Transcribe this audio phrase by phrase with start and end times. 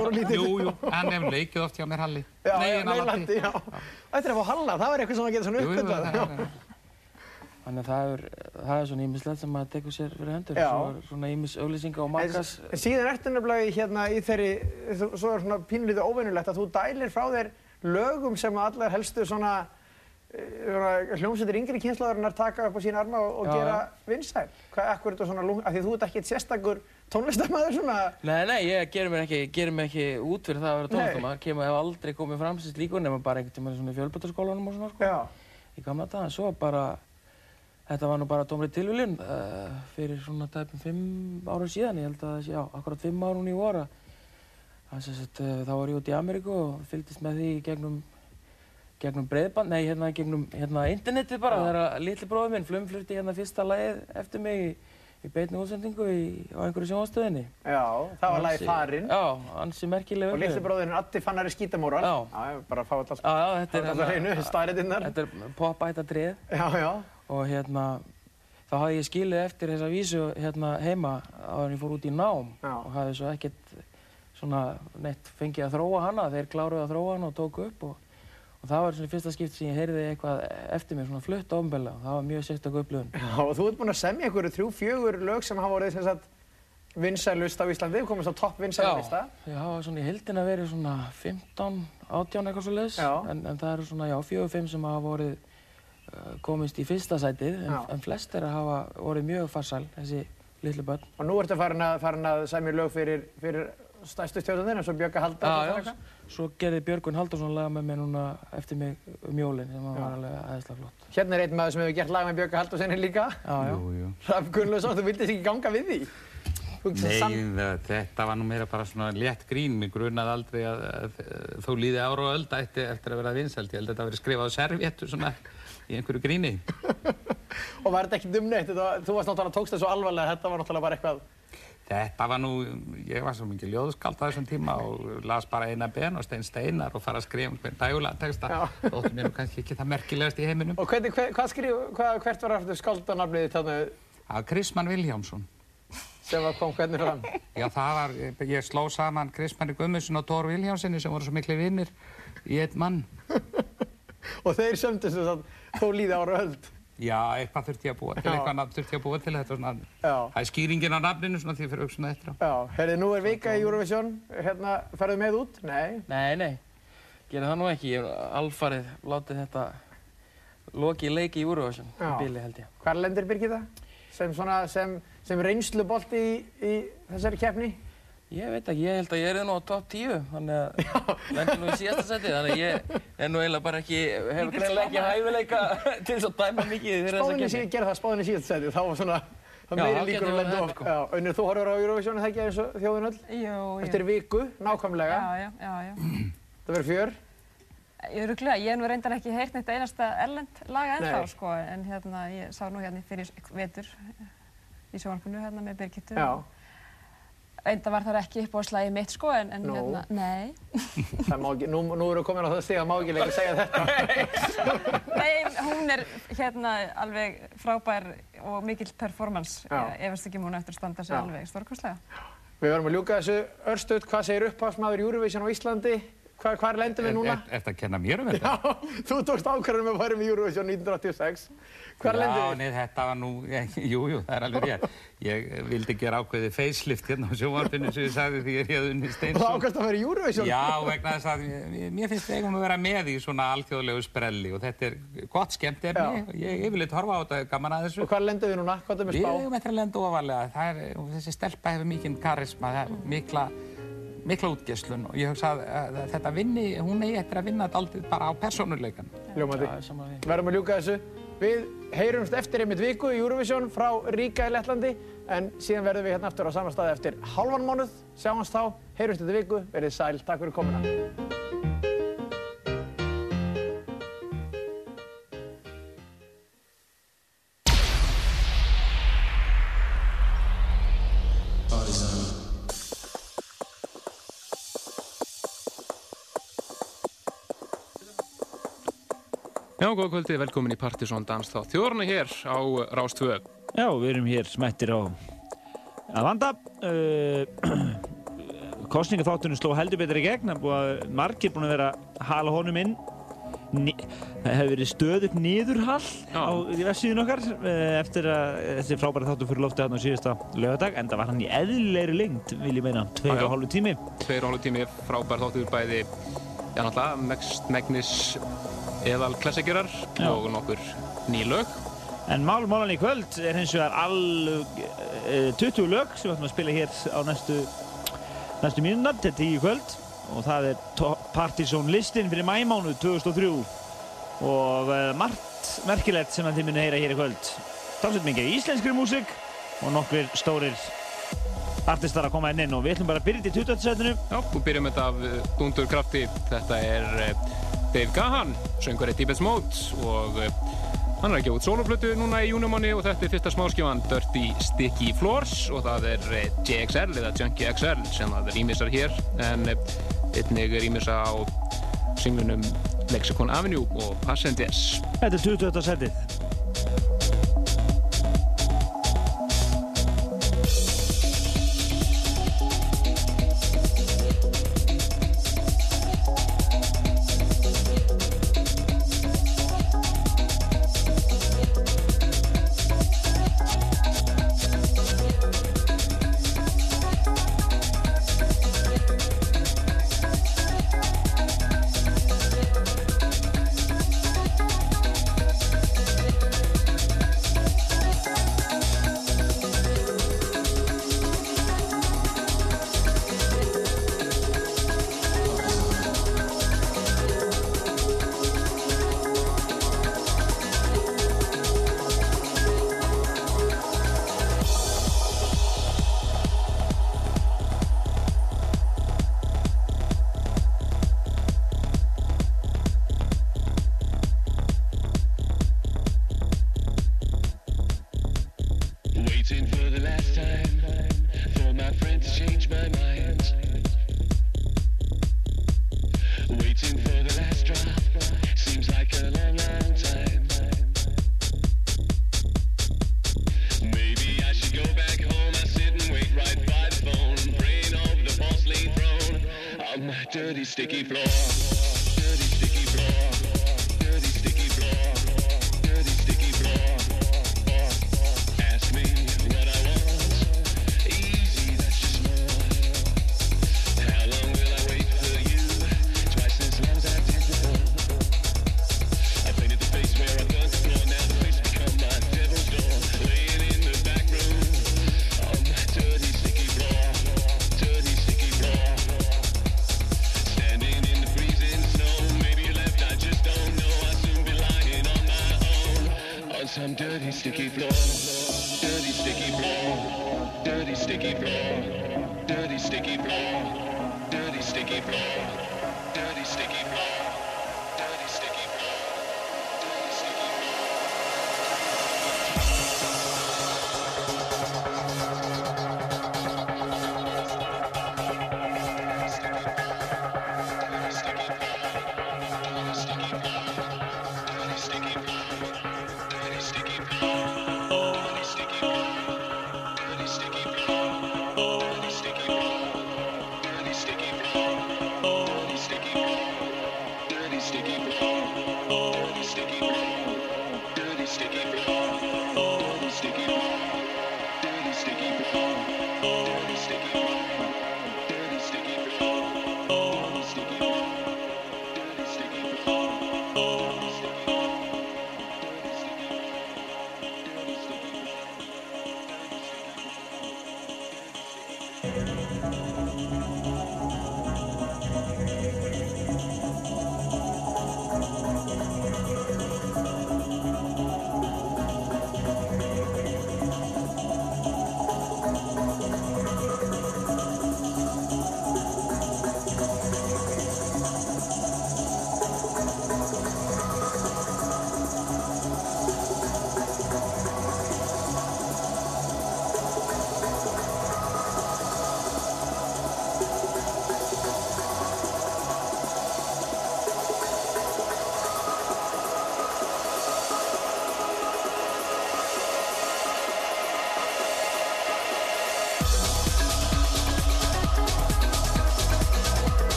[0.00, 0.40] stór og lítill.
[0.40, 2.24] Jú, jú, hann hefur leikið oft hjá mér Halli.
[2.44, 3.04] Já, Nei, já, en Alandi.
[3.04, 3.52] Neylandi, já.
[4.10, 6.68] Þetta er að fá Halla, það var eitthvað sem að geta svona er-
[7.60, 8.22] Þannig að það er,
[8.56, 10.56] það er svona ímislegt sem maður tekur sér fyrir hendur.
[10.58, 10.68] Já.
[10.70, 12.52] Svo svona ímis auglýsinga og En, markas.
[12.72, 14.48] en síðan ertu nefnilega hérna í þeirri,
[15.20, 17.50] svo er svona pínlítið óvinnulegt að þú dælir frá þér
[17.84, 19.52] lögum sem að allar helstu svona
[20.30, 23.76] hljómsveitir yngri kynslaðurinnar taka upp á sína arma og, og Já, gera
[24.06, 24.46] vinsæl.
[24.74, 26.80] Hvað, akkur er þetta svona, lung- af því þú ert ekkert sérstakur
[27.10, 30.78] tónlistamæður svona, Nei, nei, ég gerir mér ekki, gerir mér ekki út fyrir það að
[30.80, 31.40] vera tónlistamæður.
[31.42, 34.76] Kemur, hef aldrei komið fram sem slíkur nema bara einhvern tímann svona í fjölbætarskólanum og
[34.78, 35.04] svona, sko.
[35.10, 35.18] já,
[35.78, 36.24] Í gamla daga.
[36.28, 36.84] En svo bara,
[37.90, 41.98] þetta var nú bara tómrið tilviljun uh, fyrir svona tæpum fimm árum síðan.
[41.98, 43.82] Ég held að já, akkurat fimm árum í voru.
[45.00, 48.00] Sem sagt, uh, þá var ég út í Ameríku og fylgdist með því gegnum
[49.00, 51.66] gegnum breiðband, nei hérna gegnum hérna internetið bara, Já.
[51.70, 54.70] þegar litli bróður minn flumflurti hérna fyrsta lagið eftir mig í,
[55.24, 56.20] í beinni útsendingu í,
[56.52, 57.42] á einhverju sjónvastöðinni.
[57.64, 57.82] já,
[58.20, 59.08] það var lagið Farinn.
[59.08, 59.22] Já,
[59.64, 62.04] ansi merkileg Og litli bróðurinn Addi Fannari Skítamóral.
[62.04, 62.14] Já.
[62.52, 65.08] Já, bara að fá alltaf, Já, já, þetta fá er alltaf hreinu, staðrættinnar.
[65.08, 66.90] þetta er pop-ætta trið Já, já.
[67.28, 67.86] og hérna
[68.70, 71.14] þá hafði ég skilið eftir þessa vísu hérna heima
[71.48, 72.74] áður en ég fór út í nám Já.
[72.84, 73.72] og hafði svo ekkert
[74.40, 74.60] svona
[75.02, 77.96] neitt fengið að þróa hana, þeir kláruðu að þróa hana og tóku upp og,
[78.60, 80.42] og það var svona í fyrsta skipti sem ég heyrði eitthvað
[80.76, 83.08] eftir mér svona flutt ofnbella og það var mjög sérstök upplifun.
[83.16, 86.06] Já, og þú ert búinn að semja einhverju þrjú, fjögur lög sem hafa verið sem
[86.10, 86.28] sagt
[87.00, 89.22] vinsælust á Íslandi, komast á topp vinsælista.
[89.46, 91.78] Já, það var svona í heildina verið svona 15,
[92.10, 93.10] 18 eitthvað svo leiðis Já.
[93.30, 97.20] en, en það eru svona, já, fjögur, fimm sem hafa vorið uh, komist í fyrsta
[97.22, 100.24] sætið en, en flest er að hafa vorið mjög farsæl, þessi
[100.66, 101.06] litlu börn.
[101.16, 103.70] Og nú ertu farin að, farin að semja lög fyrir, fyrir
[104.04, 104.42] stærstu
[106.30, 108.24] svo gerði Björgun Halldórsson laga með mér núna
[108.56, 108.96] eftir mig
[109.28, 111.06] um jólinn sem var alveg aðeinslega flott.
[111.16, 113.28] Hérna er einn maður sem hefur gert lag með Björka Halldórsenni líka.
[113.44, 113.72] Já, já.
[113.74, 114.10] Jú, jú.
[114.28, 116.00] Raf Gunnlaugsson, þú vildist ekki ganga við því.
[116.80, 119.74] Þú Nei, sam- það- þetta var nú meira bara svona létt grín.
[119.82, 123.32] Mér grunaði aldrei að, að, að þó líði ára og öld ætti eftir að vera
[123.36, 123.74] vinsælt.
[123.74, 125.32] Ég held að þetta hafi verið skrifað á servéttu svona
[125.90, 126.54] í einhverju gríni.
[127.84, 128.70] Og var þetta ekki dum neitt?
[128.70, 131.20] Þetta var- Þú varst náttúrulega tókst það svo alvarlega, þetta var náttúrulega bara eitthvað.
[131.90, 132.50] Þetta var nú,
[133.10, 136.44] ég var svo mikið ljóðskald á þessum tíma og las bara eina ben og stein
[136.46, 138.50] steinar og fara að skrifa um hvern dægulega texta.
[138.52, 138.60] Já.
[138.84, 140.78] Þóttu mér nú kannski ekki það merkilegast í heiminum.
[140.78, 143.74] Og hvernig, hver, hvað skrif, hvað, hvert var aftur skáldanafnið þitt þarna
[144.30, 145.46] Það var Krisman Viljámsson.
[146.22, 147.24] sem var kom hvernig fram?
[147.58, 148.12] Já, það var,
[148.46, 151.90] ég sló saman Krismanni Gummusson og Tór Viljámssoni sem voru svo miklu vinnir
[152.46, 153.00] í einn mann.
[154.46, 155.48] Og þeir sömdu sem sagt,
[155.80, 156.70] þó líði ára öld.
[157.00, 159.56] Já, eitthvað þurfti ég að búa til, eitthvað nafn þurfti ég að búa til þetta
[159.56, 159.70] svona.
[160.02, 160.16] Já.
[160.34, 162.34] Það er skýringin á nafninu svona því fyrir auksuna eftir á.
[162.36, 165.60] Já, herrið, nú er vika í Eurovision, hérna, ferðu með út?
[165.64, 166.00] Nei.
[166.10, 166.50] Nei, nei,
[167.32, 167.94] gerði það nú ekki.
[167.94, 169.64] Ég hef alfarið látið þetta
[170.84, 172.10] lokið leiki í Eurovision í Já.
[172.20, 172.74] bili held ég.
[172.84, 173.62] Hvar lendir Birgitta?
[174.12, 176.74] Sem svona, sem, sem reynslubolti í, í
[177.14, 177.70] þessari keppni?
[178.30, 181.56] Ég veit ekki, ég held að ég er nú á topp 10, þannig að lendur
[181.58, 182.92] nú í síðasta seti, þannig að ég
[183.26, 183.98] er nú eiginlega bara ekki,
[184.36, 185.62] hefur greinlega ekki hæfileika
[186.06, 187.54] til þess að dæma mikið fyrir þessa Spáðinni keppni.
[187.56, 189.16] síðan, gerði það spáðinni síðast seti, þá var svona,
[189.66, 190.86] það meiri það líkur getur að lenda sko.
[190.86, 193.18] Já, Unnur, þú horfur á Eurovision, er það ekki eins og þjóðin öll?
[193.40, 193.74] Jú, jú.
[193.88, 195.18] Eftir viku, nákvæmlega.
[195.18, 195.92] Já, já, já, já.
[196.62, 197.14] Það verður fjör.
[198.14, 201.50] Ég er rúglega, ég hef nú reyndar ekki heyrt neitt einasta erlend laga ennþá, sko,
[201.74, 203.90] en hérna, ég sá nú hérna fyrir vetur
[204.94, 206.16] í sjónvarpinu hérna með Birgittu.
[207.64, 209.74] Reyndar var það ekki upp á slæði mitt, sko, en, en Nú.
[209.76, 210.52] hérna, nei.
[211.52, 213.80] ekki, nú, nú erum við komin á það stig að má ekki lengur segja þetta.
[215.20, 216.04] Nei, hún er
[216.38, 218.06] hérna alveg frábær
[218.40, 219.66] og mikill performance.
[219.68, 221.20] Ég efast ekki um hún eftir að standa sig Já.
[221.20, 222.22] alveg stórkostlega.
[222.60, 223.36] Við verðum að ljúka þessu
[223.74, 225.94] örstuðt, hvað segir upphásmaður Eurovision á Íslandi?
[226.40, 227.34] Hvar, hvar lendum við núna?
[227.50, 228.52] Er þetta að kenna mér um þetta?
[228.56, 228.76] Já,
[229.10, 231.42] þú tókst ákvarðanum að fara um Eurovision 1986.
[232.00, 232.56] Hvar Já, lendum við?
[232.60, 233.30] nei, þetta var nú,
[233.92, 234.84] jú, jú, það er alveg rétt.
[235.20, 239.10] Ég vildi gera ákveðið facelift hérna á sjónvarpinu sem ég sagði því ég hefði unni
[239.10, 240.48] Og það ákvæmst að í Eurovision?
[240.48, 241.42] Já, vegna þess að
[241.98, 244.96] mér- finnst við eigum að vera með í svona alþjóðlegu sprelli og þetta er
[245.36, 246.24] gott skemmt efni.
[246.40, 248.02] Ég, ég vil eitthvað horfa á þetta, gaman að þessu.
[248.06, 248.78] Og hvar lendum við núna?
[248.88, 249.36] Hvað er með Við spá?
[249.36, 250.48] eigum eftir að lenda ofalega.
[250.56, 253.44] Það er, þessi stelpa hefur mikinn karisma, það mikla,
[254.30, 257.80] mikla útgeslun og ég hugsa að, að þetta vinni, hún eigi eftir að vinna þetta
[257.84, 259.12] aldrei bara á persónuleikan.
[259.36, 260.18] Það er því.
[260.32, 260.98] Verðum að ljúka þessu.
[261.40, 261.62] Við
[261.96, 264.90] heyrumst eftir einmitt viku í Eurovision frá Ríka í Lettlandi
[265.32, 267.96] en síðan verðum við hérna aftur á sama staði eftir halvan mánuð.
[268.20, 271.59] Sjáumst þá, heyrumst eftir viku, verið sæl, takk fyrir komuna.
[289.80, 292.60] Já, góða kvöldi, velkomin í Partisón Dans þá þjórna hér á
[292.98, 293.38] Rás 2.
[293.78, 296.50] Já, við erum hér smættir á að vanda.
[296.84, 297.48] Uh,
[298.92, 300.52] kostningaþáttunum sló heldur betur í gegn.
[301.16, 301.86] Margir búin að vera
[302.28, 302.92] hala honum inn.
[303.72, 303.94] Ni
[304.42, 306.42] það hefur verið stöðugt niðurhall Já.
[306.44, 311.00] á vefsíðun okkar eh, eftir að þessi frábæra þáttu fyrir lofti hann á síðasta lögadag.
[311.00, 313.46] En það var hann í eðlilegri lengt, vil ég meina, tveir Já, já.
[313.48, 313.96] og hálfu tími.
[314.26, 316.04] Tveir og hálfu tími frábær þáttur bæði,
[316.76, 318.12] já náttúrulega, megnis
[319.06, 319.88] eðal klassikjörar
[320.18, 320.28] Já.
[320.30, 320.80] og nokkur
[321.32, 321.66] ný lög.
[322.30, 326.48] En mál málan í kvöld er hins vegar alveg uh, 20 lög sem við ætlum
[326.48, 327.56] að spila hér á næstu,
[328.62, 329.96] næstu mínunar til 10 í kvöld
[330.36, 330.84] og það er
[331.34, 337.18] Partizón listin fyrir mæmánu 2003 og uh, margt merkilegt sem þið muni heyra hér í
[337.18, 337.52] kvöld.
[338.00, 339.34] Talsveit mikið íslenskri músík
[339.84, 340.76] og nokkur stórir
[341.90, 343.82] artistar að koma inn inn og við ætlum bara að byrja þetta í 20.
[343.84, 344.14] setinu.
[344.30, 346.24] Já, og byrjum þetta af uh, Dundur Krafti.
[346.52, 348.54] Þetta er uh, Dave Gahan,
[348.84, 349.66] söngvari Deepest Mode
[350.06, 350.46] og uh,
[351.20, 354.46] hann er að gefa út soloplötu núna í júnumanni og þetta er fyrsta smáskifan Dirty
[354.62, 359.16] Sticky Floors og það er uh, JXL eða Junkie XL sem það rýmisar hér
[359.50, 359.94] en uh,
[360.38, 361.34] einnig rýmisa á
[362.20, 362.62] singlunum
[363.10, 365.02] Lexicon Avenue og Ascendance.
[365.18, 365.82] Þetta er 20.
[365.90, 367.49] setið.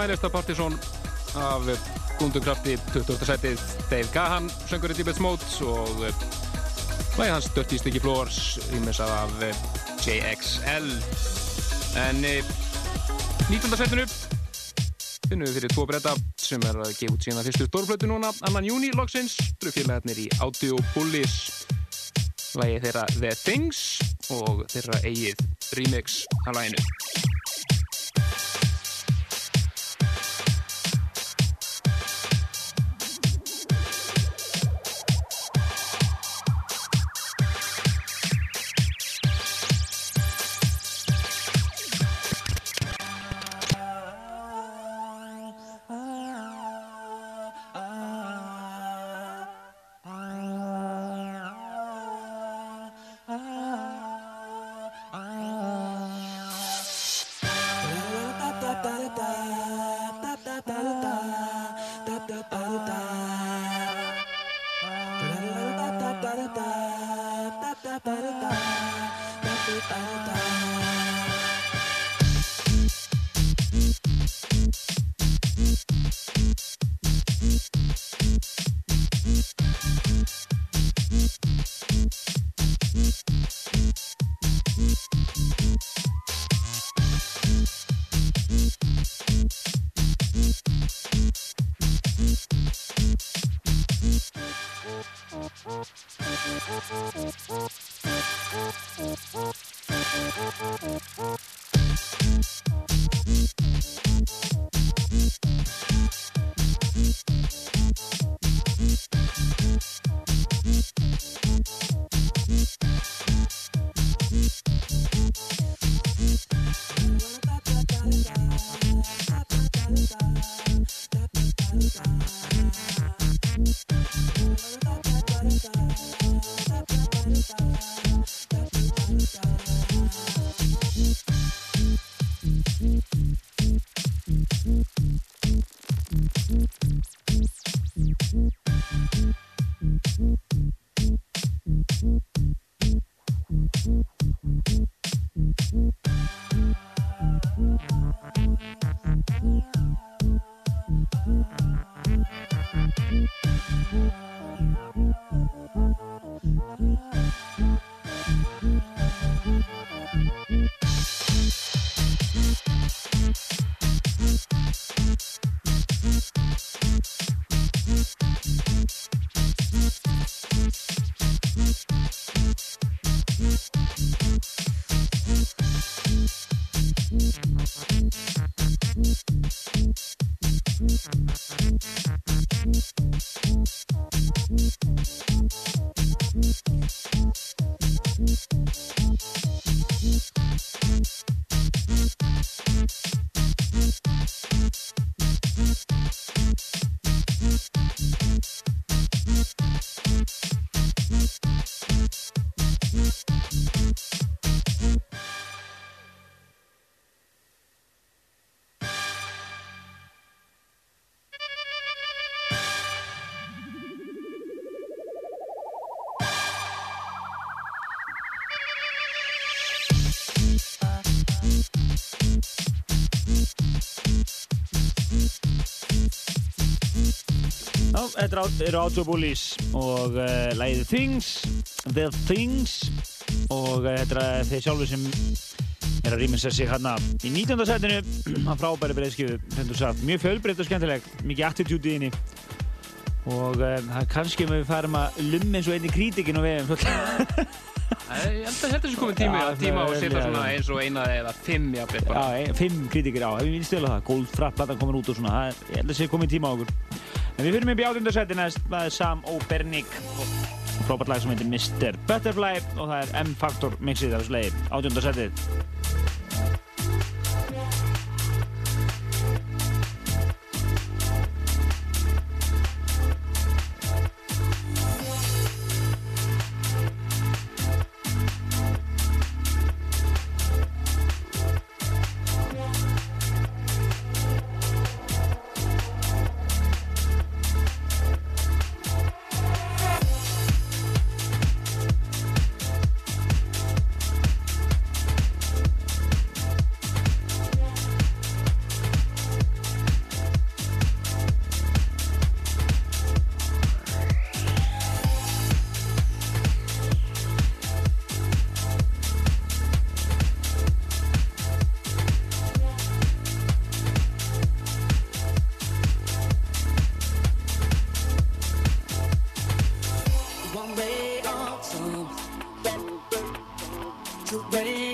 [0.00, 0.74] Byrjum mælista Partizón
[1.34, 1.78] af
[2.18, 3.26] Gundurkrafti 20.
[3.26, 6.00] setið Dave Gahan, söngur í Deepest Mode og
[7.18, 9.56] lægi hans Dirty Sticky Floors rýmisað af eh,
[10.06, 10.88] JXL
[12.00, 12.40] en í
[13.50, 13.76] 19.
[13.76, 14.06] setinu
[15.28, 18.64] finnum við fyrir tvo breyta sem er að gefa út sína fyrstu stórflötu núna annan
[18.64, 21.66] júni loksins, dröfélagarnir í Audio Bullies
[22.56, 24.00] lægi þeirra The Things
[24.32, 25.44] og þeirra eigið
[25.76, 26.99] remix af læginu
[228.16, 229.44] þetta eru- Audio Bullies
[229.76, 231.30] og uh, lægið Things,
[231.94, 232.76] The Things
[233.52, 235.04] og uh, þetta er þeir sjálfur sem
[236.00, 236.94] er að rýminsa sig hérna
[237.26, 237.60] í 19.
[237.68, 237.98] setinu
[238.48, 239.36] að frábæri breyðskifu,
[240.06, 242.12] mjög fjölbreytt og skemmtileg, mikið attitúti inn í
[243.30, 246.40] og uh, það er kannski um að við farum að lumma eins og einni krítikin
[246.40, 246.70] og við
[248.10, 250.68] Ég held að þetta sé komið tími, Já, tíma að vel, setja já, svona eins
[250.70, 252.22] og eina eða fimm jafnveg bara.
[252.38, 255.32] Já, fimm kritikir á, ef ég vel að það, Goldfrapp, platan komin út og svona,
[255.34, 256.70] það, er- ég held að sé komið tíma á okkur.
[257.40, 260.34] En við fyrir með bjáðundarsæti næst, það er Sam O'Bernick og
[260.84, 261.96] frábært lag sem heitir Mr.
[262.04, 265.46] Butterfly og það er M-Factor mixið af þessu lagi, átjöndarsætið.
[324.30, 324.89] to rain.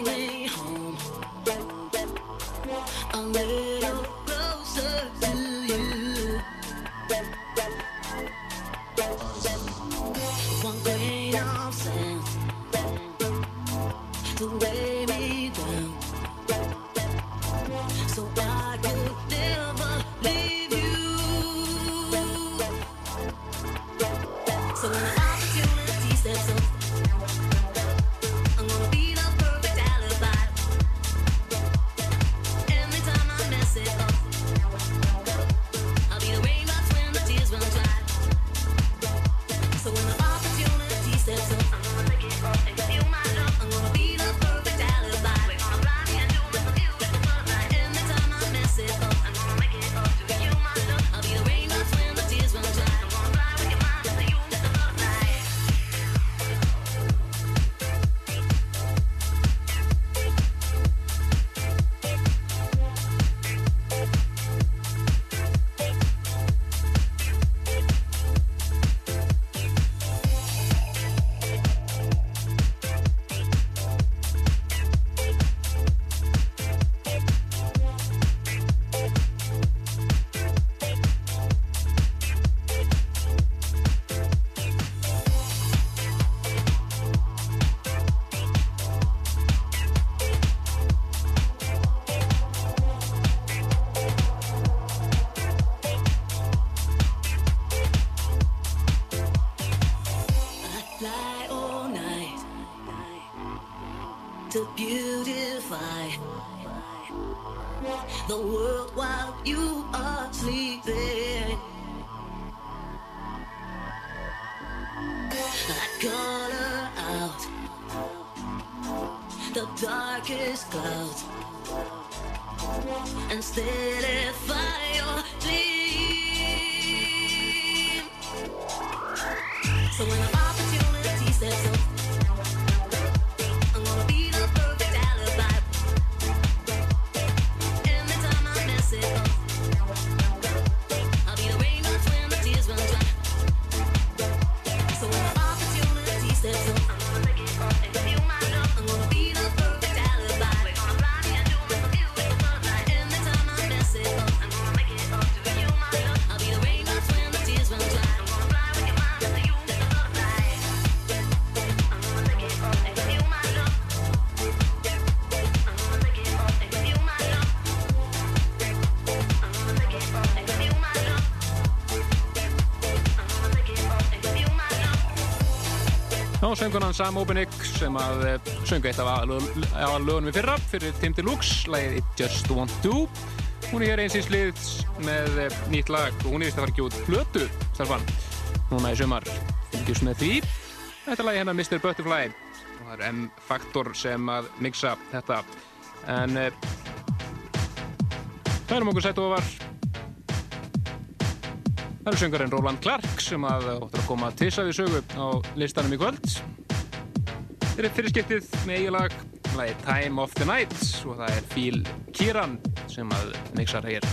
[176.67, 181.69] söngunan Sam Openik sem að eh, söngu eitt af aðlögunum við fyrra fyrir Tim Deluxe,
[181.71, 183.05] lægið It Just Won't Do.
[183.71, 184.59] Hún er hér eins í slið
[185.07, 188.03] með eh, nýtt lag og hún er vist að fara að gjóða blötu starfann
[188.73, 189.29] núna í sömar
[189.77, 190.33] fylgjus með því.
[191.05, 191.79] Þetta er lagi hennar Mr.
[191.85, 192.25] Butterfly.
[192.33, 195.39] Og það er M-faktor sem að mixa þetta.
[196.17, 196.31] En
[198.67, 199.66] það er um okkur sætt ofar.
[202.07, 205.27] Það er söngarinn Róland Clark sem að óttur að koma að tissa við sögu á
[205.59, 206.37] listanum í kvöld.
[207.65, 209.19] Þetta er fyrirskiptið með eiginlag,
[209.57, 211.83] hlæði Time of the Night og það er Fíl
[212.15, 214.07] Kíran sem að mixar hér.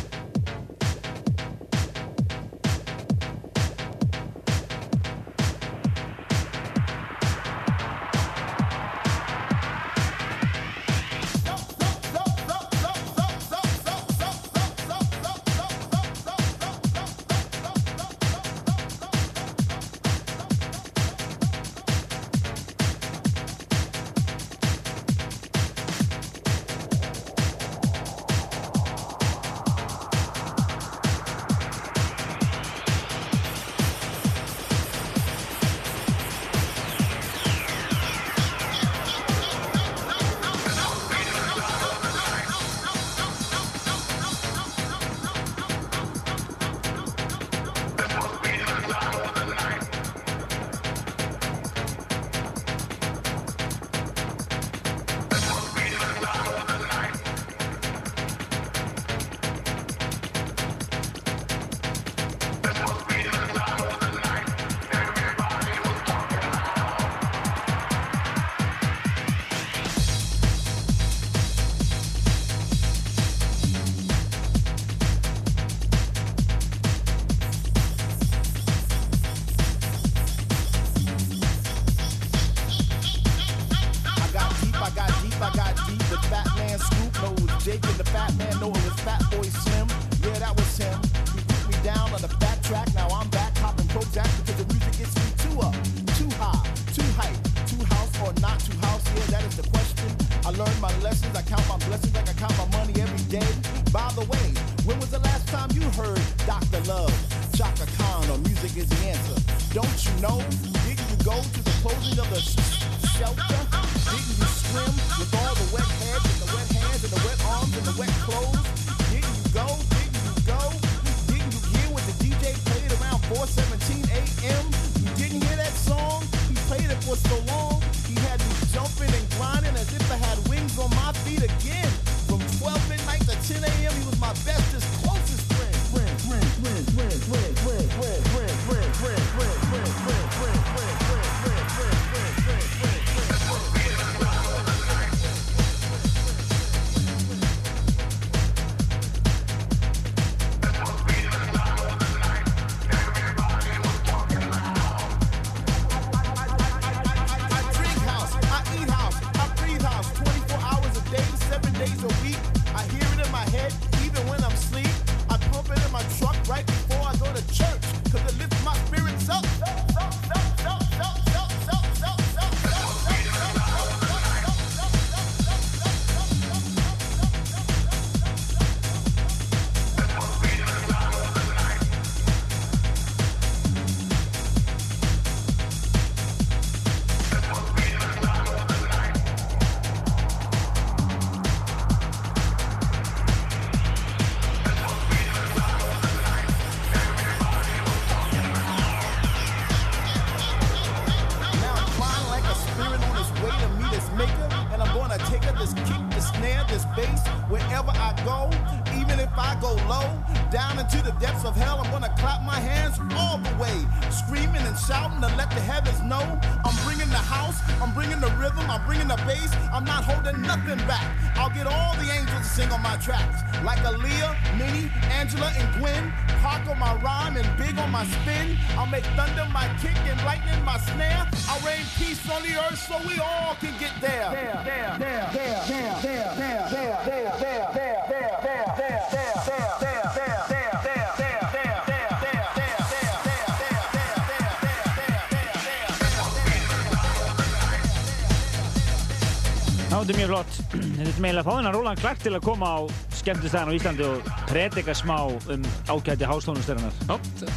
[251.24, 252.80] Er meðlega fáinn að Róland Clark til að koma á
[253.16, 256.98] skemmtistæðan á Íslandi og predika smá um ágæti hástónustörunar.
[257.08, 257.14] Já,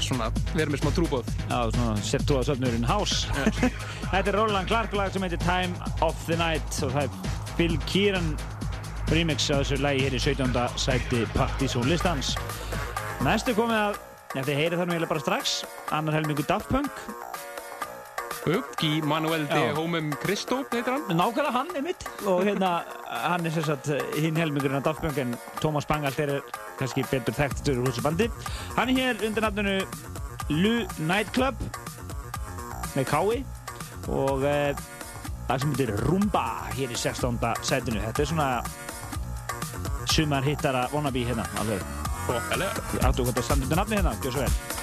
[0.07, 1.33] svona, við erum með smá trúbóð.
[1.51, 3.25] Já, svona settu á söfnurinn hás.
[4.13, 7.75] Þetta er Roland Clark lag sem heitir Time of the Night og það er Phil
[7.91, 8.29] Kieran
[9.11, 10.55] remix af þessu lagi hér í 17.
[10.79, 12.37] sæti Partizón listans.
[13.27, 13.99] Næstu komið að,
[14.37, 15.57] ja, þið heyrið það nú eiginlega bara strax,
[15.91, 17.03] annar helmingu Daft Punk.
[18.79, 19.75] Guy Manuel de.
[19.75, 21.19] Homem Christo, heitir hann.
[21.19, 22.77] Nákvæmlega hann er mitt og hérna
[23.11, 26.41] hann er sem sagt hinn helmingurinn af Punk en Thomas Bangalt er
[26.79, 28.29] kannski betur þekktur úr þessu bandi.
[28.77, 29.77] Hann er hér undir nafninu
[30.51, 31.61] Lu Nightclub
[32.97, 33.45] með kái
[34.09, 34.57] og e,
[35.49, 37.39] það sem heitir Rumba hér í 16.
[37.63, 38.03] sætinu.
[38.09, 38.51] Þetta er svona
[40.11, 41.85] sumar hittara wannabe hérna alveg.
[42.27, 44.76] Áttu hvað það standi undir nafni hérna, gjör svo vel.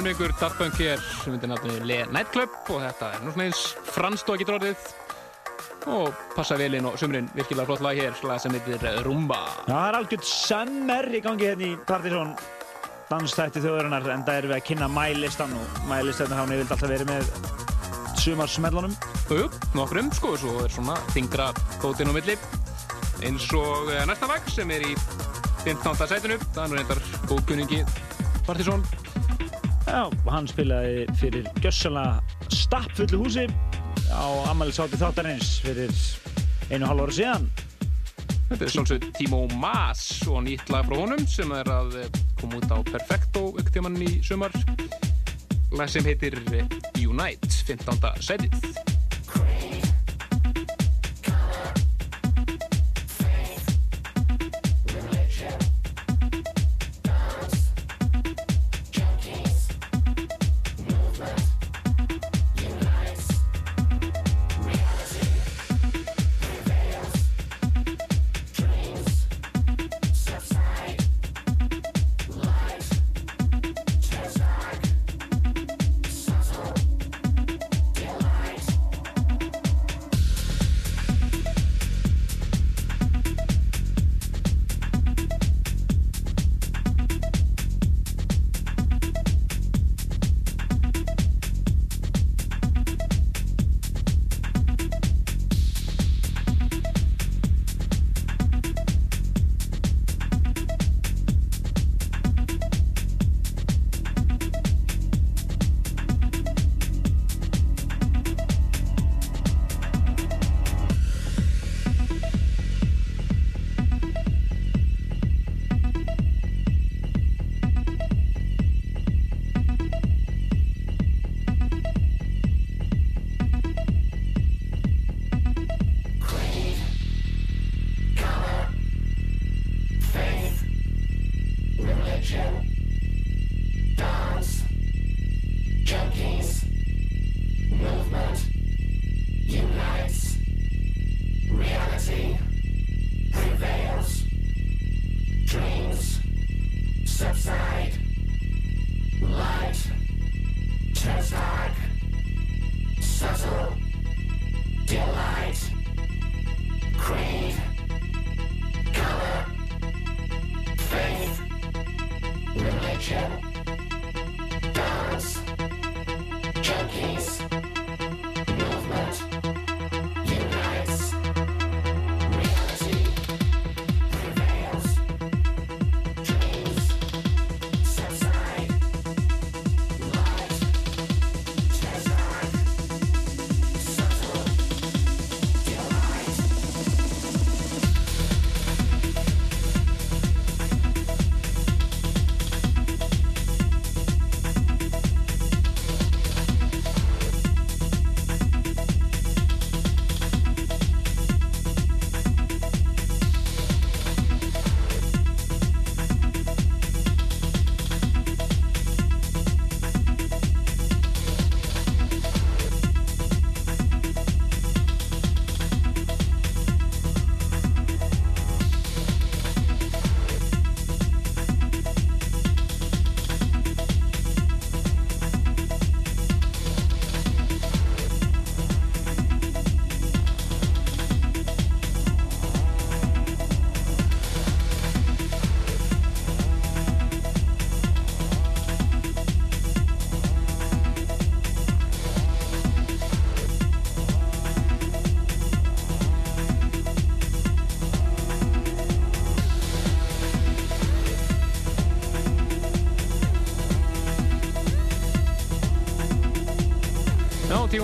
[0.00, 3.32] Já, annar helmingur Daft Punk hér sem myndir nafni Le Nightclub og þetta er nú
[3.34, 4.84] svona eins franskt og getur orðið
[5.92, 9.36] og passa vel inn og sumrin virkilega flott lag hér, lag sem heitir Rumba.
[9.66, 12.32] Já, það er algjört summer í gangi hérna í Partizón
[13.10, 17.10] dansstætti þjóðurinnar en það erum við að kynna mælistan og mælistan hafa nefnilega alltaf verið
[17.10, 18.96] með sumarsmellunum.
[19.28, 21.50] Jú, nokkrum sko, svo er svona þingra
[21.82, 22.38] tótinn á milli
[23.20, 24.96] eins og eh, næsta vagn sem er í
[25.66, 25.92] 15.
[26.06, 27.84] sætinu, það er nú reyndar góðkunningi
[28.48, 28.88] Partizón.
[29.86, 32.20] Já, hann spilaði fyrir gjössalega
[32.52, 33.46] stappfullu húsi
[34.12, 35.94] á ammælisátti þáttarins fyrir
[36.70, 37.48] einu hálf ára síðan.
[38.50, 42.58] Þetta er sjálfsög Timo Maas og nýtt lag frá honum sem er að eh, koma
[42.58, 44.54] út á Perfecto auktímann í sumar.
[45.70, 46.66] Lag sem heitir eh,
[47.06, 48.10] Unite, 15.
[48.26, 48.89] sætið.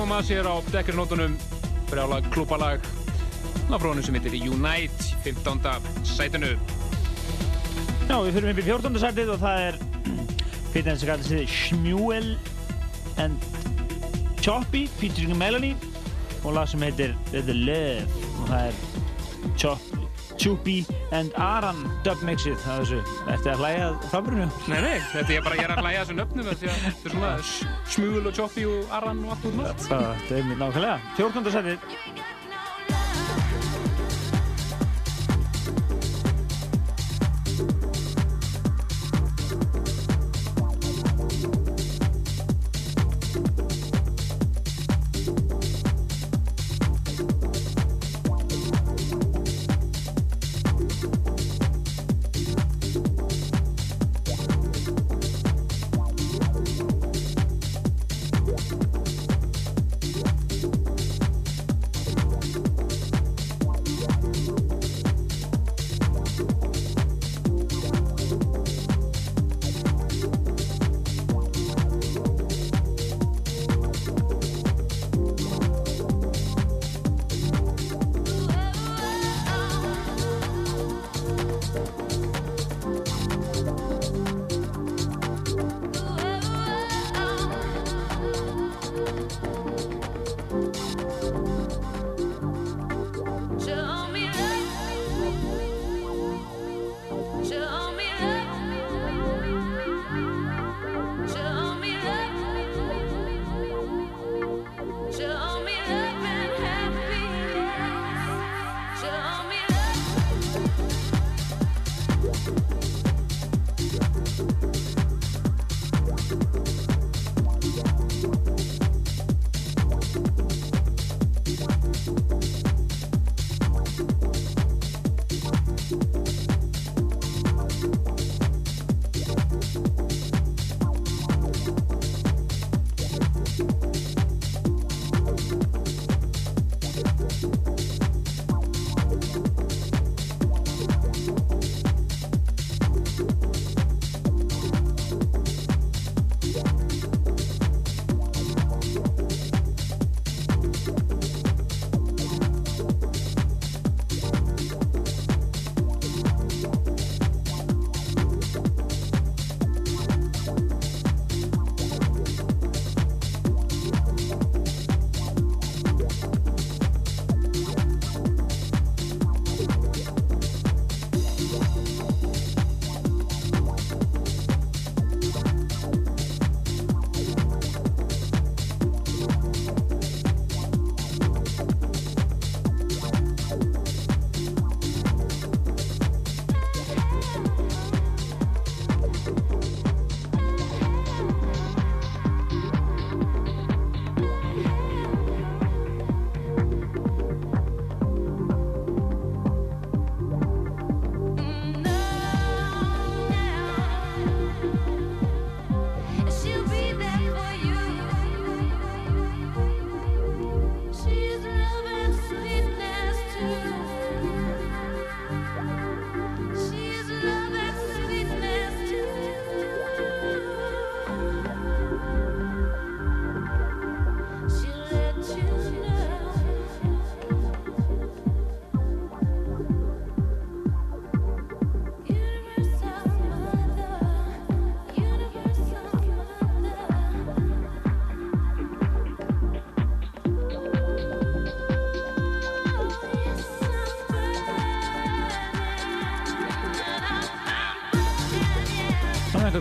[0.06, 1.32] Maas er á dekkarnótunum
[1.90, 2.80] brjála klúpalag
[3.66, 5.58] náfrónu sem heitir Unite 15.
[6.06, 6.52] sætinu
[8.06, 9.00] Já, við fyrir upp í 14.
[9.02, 9.78] sætið og það er
[10.72, 12.28] fyrir sem kallar sig Shmuel
[13.18, 13.34] and
[14.38, 15.74] Choppy featuring Melanie
[16.44, 18.06] og lag sem heitir The Love
[18.44, 18.80] og það er
[19.58, 19.90] Chop,
[20.38, 23.00] Choppy and Aran dubmixið það er þessu,
[23.34, 24.46] ertu að hlæja frambrunnu?
[24.68, 27.14] Nei, nei, þetta er bara ég er að hlæja þessu nöfnum því að þetta er
[27.14, 30.98] svona s- smugul og choppy og aran og allt um allt Þetta er mér nákvæmlega
[31.16, 31.50] 14.
[31.54, 31.78] sætið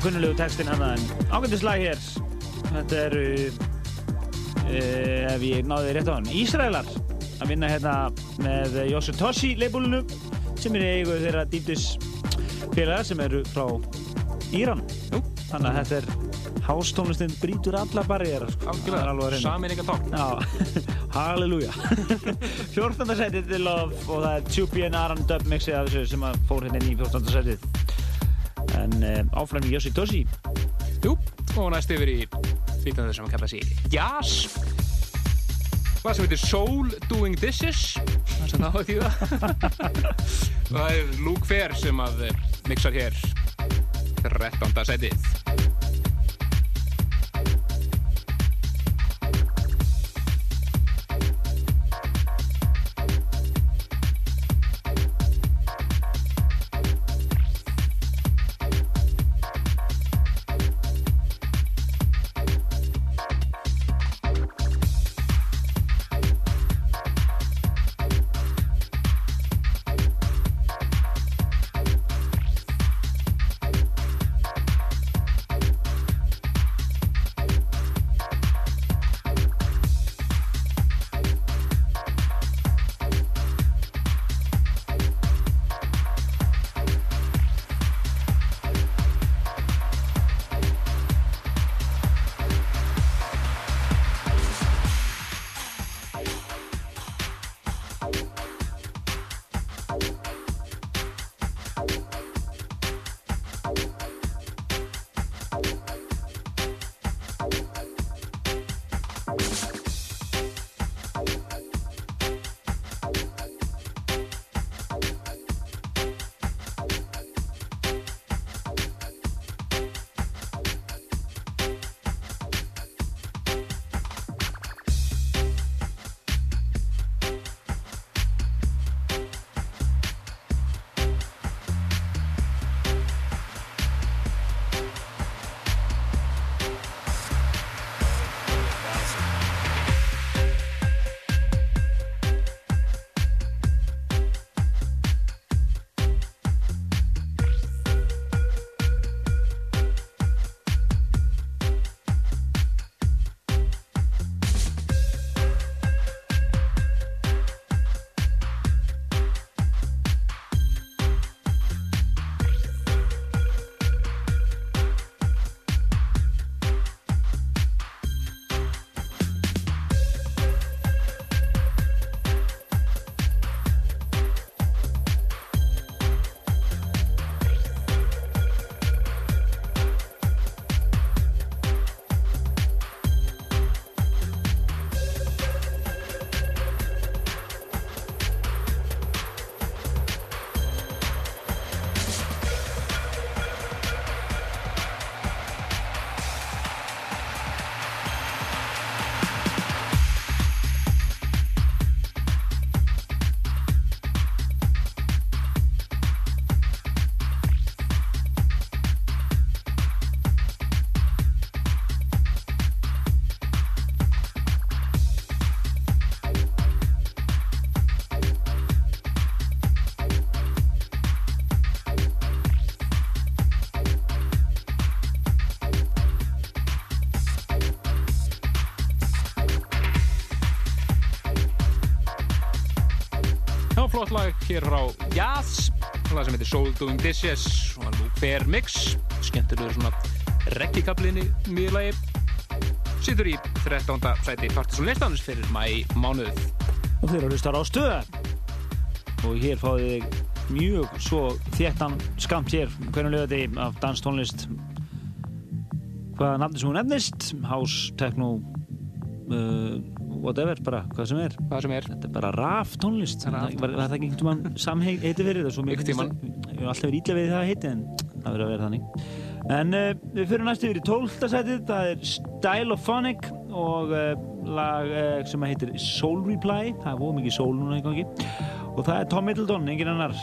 [0.06, 2.02] kunnulegu textin hann en ágættislag hér.
[2.70, 3.24] Þetta eru,
[4.66, 6.90] uh, ef ég náði rétt á hann, Ísraelar
[7.42, 7.96] að vinna hérna
[8.44, 10.04] með Yoshitoshi leibúlinu
[10.62, 11.96] sem er eigu þeirra dýptis
[12.76, 13.66] félagar sem eru frá
[14.56, 14.84] Íran.
[15.10, 15.24] Jú.
[15.50, 18.46] Þannig að þetta er hástónlistinn brýtur alla barriðar.
[18.54, 18.72] Sko.
[18.72, 19.42] Alveg að reyna.
[19.42, 20.16] Saminninga tókn.
[21.16, 21.72] Halleluja
[22.76, 23.16] 14.
[23.16, 26.68] setið til Love og það er Tupi and Aran dub mixið af þessu sem fór
[26.68, 27.30] hérna í 14.
[27.32, 27.75] setið
[29.38, 30.24] áfram í Yossi Toshi.
[31.06, 31.16] Jú,
[31.56, 32.20] og næst yfir í
[32.82, 34.50] flytjandi sem að kalla sig Jazz
[36.06, 37.96] hvað sem heitir Soul Doing Dishes.
[38.36, 39.10] Það sem það á þýða
[40.66, 43.18] og það er Luke Fair sem að eh, mixar hér
[44.22, 44.86] 13.
[44.86, 45.35] setið
[234.06, 234.86] Flott lag hér frá
[235.16, 235.72] Jazz
[236.14, 238.94] lag sem heitir Soul Doing Dishes og Luke Fair Mix.
[239.26, 239.90] Skemmtilegur svona
[240.60, 241.96] reggikablinni miðlagi
[243.02, 243.34] situr í
[243.64, 243.98] 13.
[244.28, 247.98] sæti Partisan listanus fyrir mæ mánuð og þeir eru að hlusta á stöða
[249.26, 251.24] og hér fáið þið mjög svo
[251.58, 252.70] þéttan skamt hér.
[252.92, 254.46] Hvernig lögði þið af danstónlist
[256.20, 257.32] hvaða nafni sem hún nefnist?
[257.50, 258.36] House, techno
[259.34, 259.82] uh,
[260.22, 261.42] whatever, bara hvað sem er.
[261.50, 265.54] Hvað sem er bara raf tónlist var, var það ekki einhvern samheiti fyrir þetta?
[265.56, 267.82] Svo mér Einhvern það- ég hef alltaf verið ítla við það heiti en
[268.24, 269.08] það verður að vera þannig.
[269.56, 271.30] En uh, við fyrir næst yfir í 12.
[271.36, 274.24] sætið það er Stylophonic og uh,
[274.58, 276.72] lag uh, sem heitir Soul Reply.
[276.82, 278.06] Það er fóð mikið soul núna í gangi.
[278.76, 280.16] Og það er Tom Middleton, engin annar.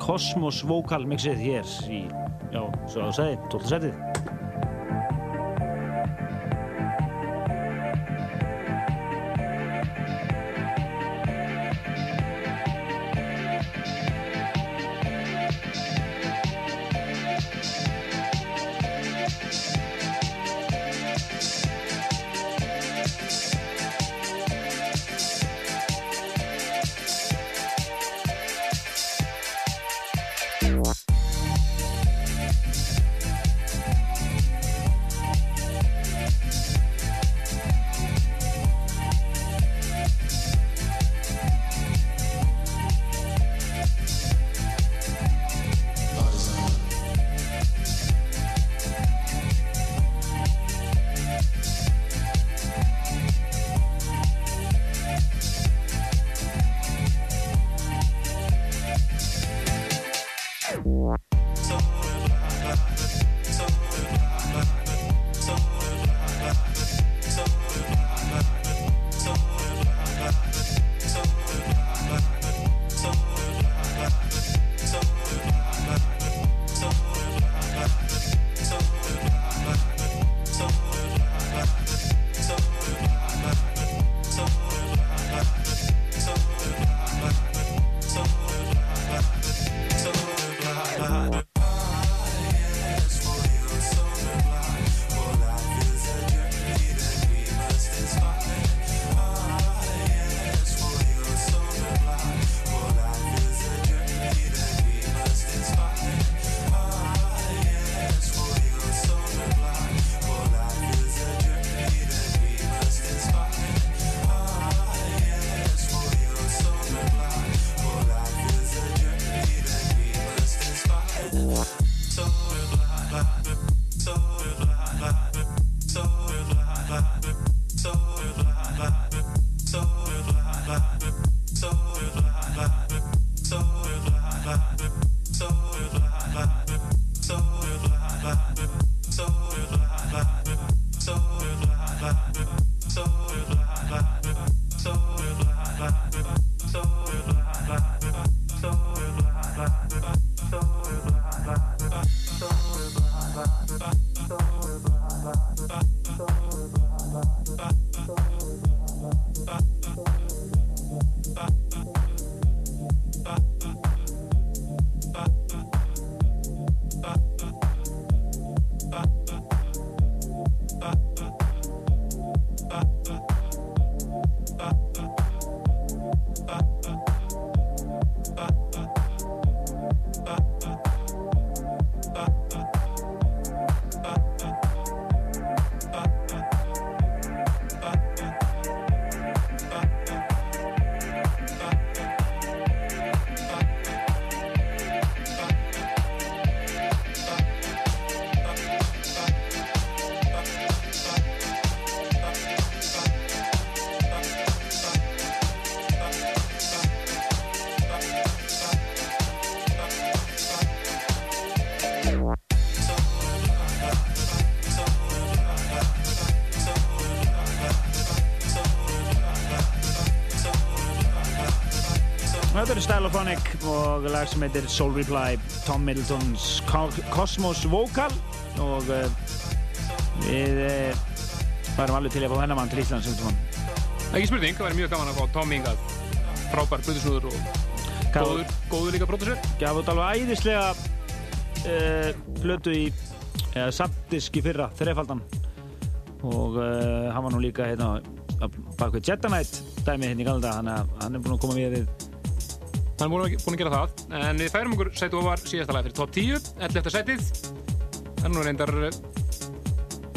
[0.00, 2.02] Cosmos Vocal mixið hér í,
[2.54, 3.66] já, svo að segja, 12.
[3.68, 4.19] sætið
[224.06, 225.36] og lag sem heitir Soul Reply,
[225.66, 228.12] Tom Middletons Co- Cosmos Vocal
[228.62, 229.06] og uh,
[230.26, 231.00] við uh,
[231.78, 233.08] varum alveg til að fá hennar mann til Íslands.
[234.10, 235.84] Ekki spurning, það væri mjög gaman að fá Tom hingað.
[236.50, 237.36] Frábær buðusnúður og
[238.10, 239.44] Gaf- góður, góður líka pródusser.
[239.60, 240.64] Gaf út alveg æðislega
[241.70, 242.84] uh, í
[243.54, 245.22] eða Sapdisk í fyrra, þrefaldan
[246.20, 247.94] og hann var nú líka hérna
[248.76, 249.54] bak við Jetta Knight
[249.86, 250.68] dæmi hérna í galda, hann
[251.16, 251.78] er búinn að koma við
[253.00, 254.00] Hann er búinn að, gera það.
[254.18, 256.90] En við færum okkur sæti ofar síðasta lag fyrir top 10, 11.
[256.92, 257.22] sætið.
[258.20, 258.98] Er nú reyndar eh,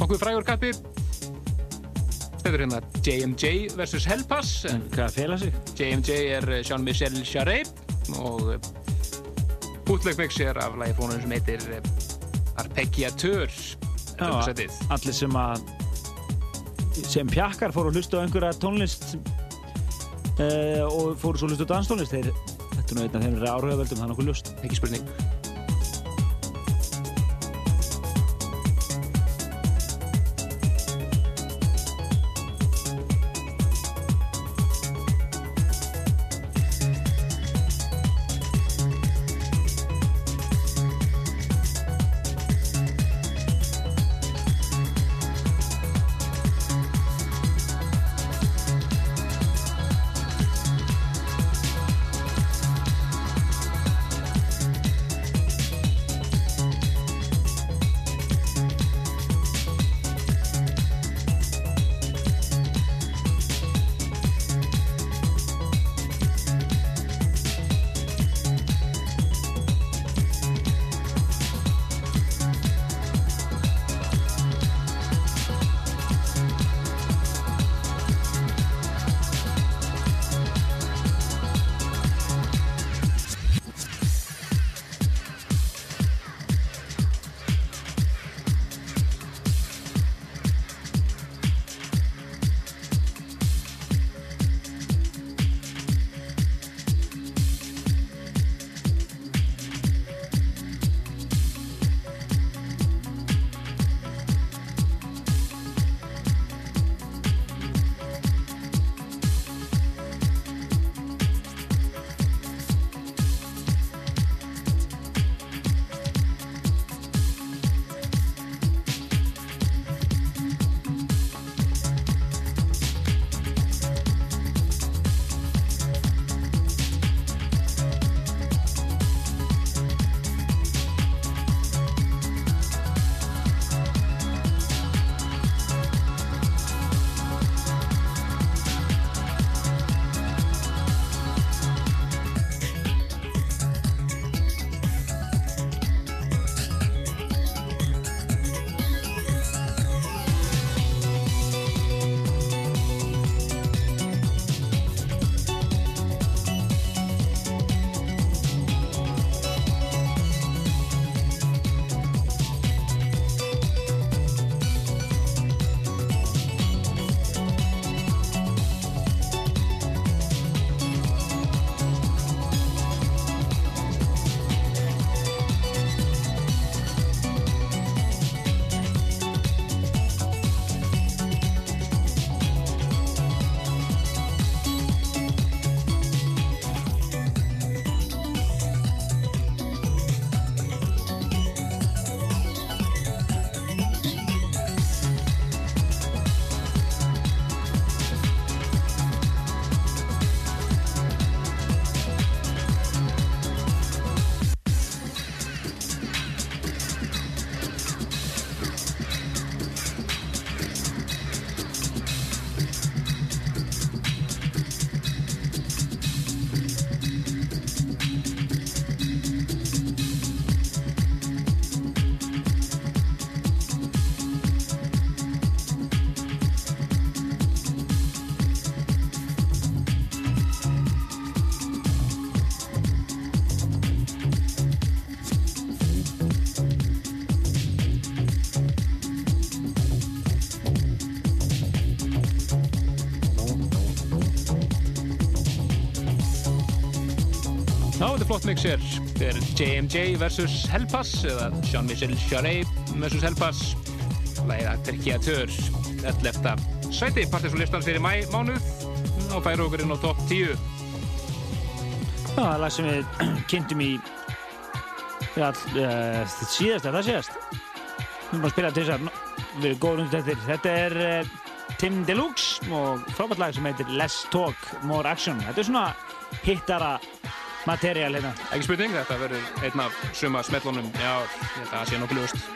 [0.01, 0.73] nokkuð frægur kappi.
[2.41, 3.53] Þetta er hérna J.M.J.
[3.79, 4.07] vs.
[4.11, 4.65] Hellpass.
[4.67, 5.55] En hvað fela sig?
[5.79, 6.17] J.M.J.
[6.41, 7.61] er eh, Jean-Michel Jarre
[8.19, 8.51] og
[9.87, 13.47] Bootleg Mix er af lagi fónum sem heitir eh, Arpeggiatur.
[14.19, 14.43] 11.
[14.49, 14.75] sætið.
[14.93, 15.63] allir sem að
[17.07, 19.15] sem pjakkar fóru að hlusta á einhverja tónlist
[20.37, 22.29] uh, og fóru svo að hlusta á danstónlist þeir,
[22.99, 25.42] þetta er nú einn af þeim áhrifavöldum það er nokkuð lust ekki spurning
[248.33, 252.63] Þetta er er JMJ versus Helpass eða Jean-Michel Jarre
[252.97, 253.75] versus Helpass.
[254.49, 255.53] Læða Terkiatör,
[256.01, 256.55] 11.
[256.89, 258.57] sæti, partys og listans fyrir mæ mánuð
[259.37, 260.49] og færa okkur inn á topp 10.
[260.49, 260.57] Já,
[262.33, 263.23] það er lag sem við
[263.53, 263.91] kynntum í
[265.37, 267.39] já, all, uh, síðast, er það síðast?
[267.53, 269.09] Við erum að spila til þess að
[269.61, 270.47] við erum góður undir þetta.
[270.49, 271.33] Þetta er uh,
[271.77, 275.37] Tim Deluxe og frábært lag sem heitir Less Talk, More Action.
[275.45, 275.89] Þetta er svona
[276.41, 276.95] hittara
[277.65, 278.33] materiál hérna.
[278.51, 281.27] Ekki spurning, þetta verður einn af suma smellunum í ár.
[281.27, 282.52] Ég held að það sé nokkuð ljóst.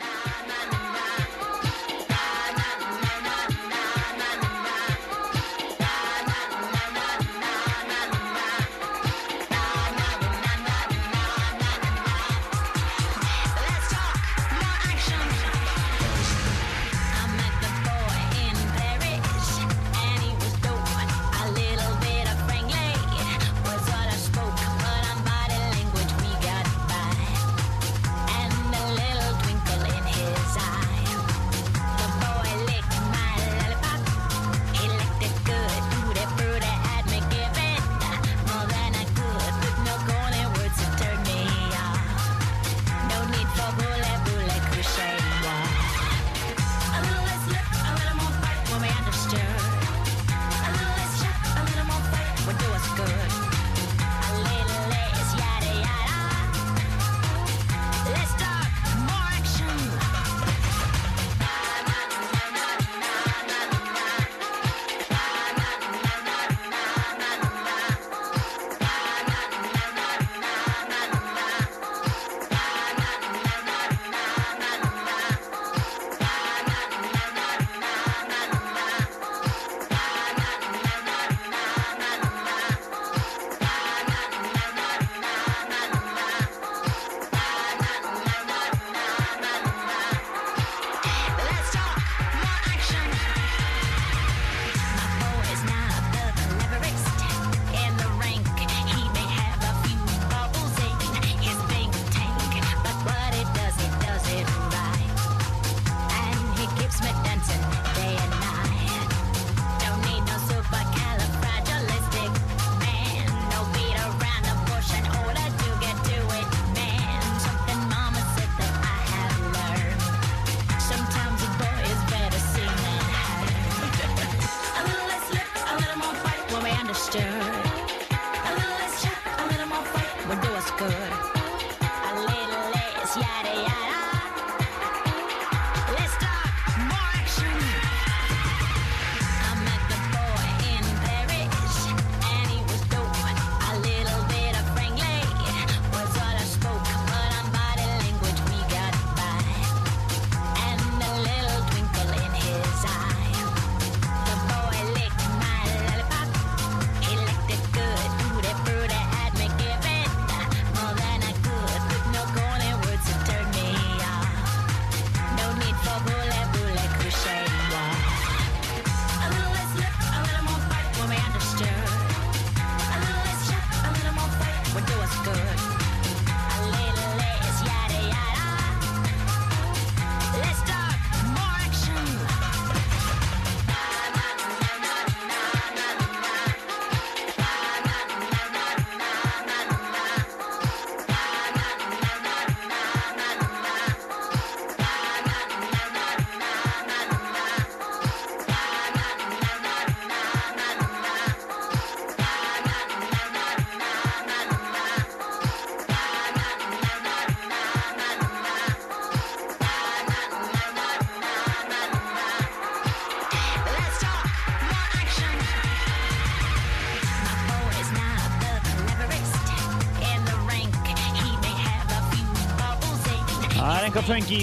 [224.08, 224.36] Það funky,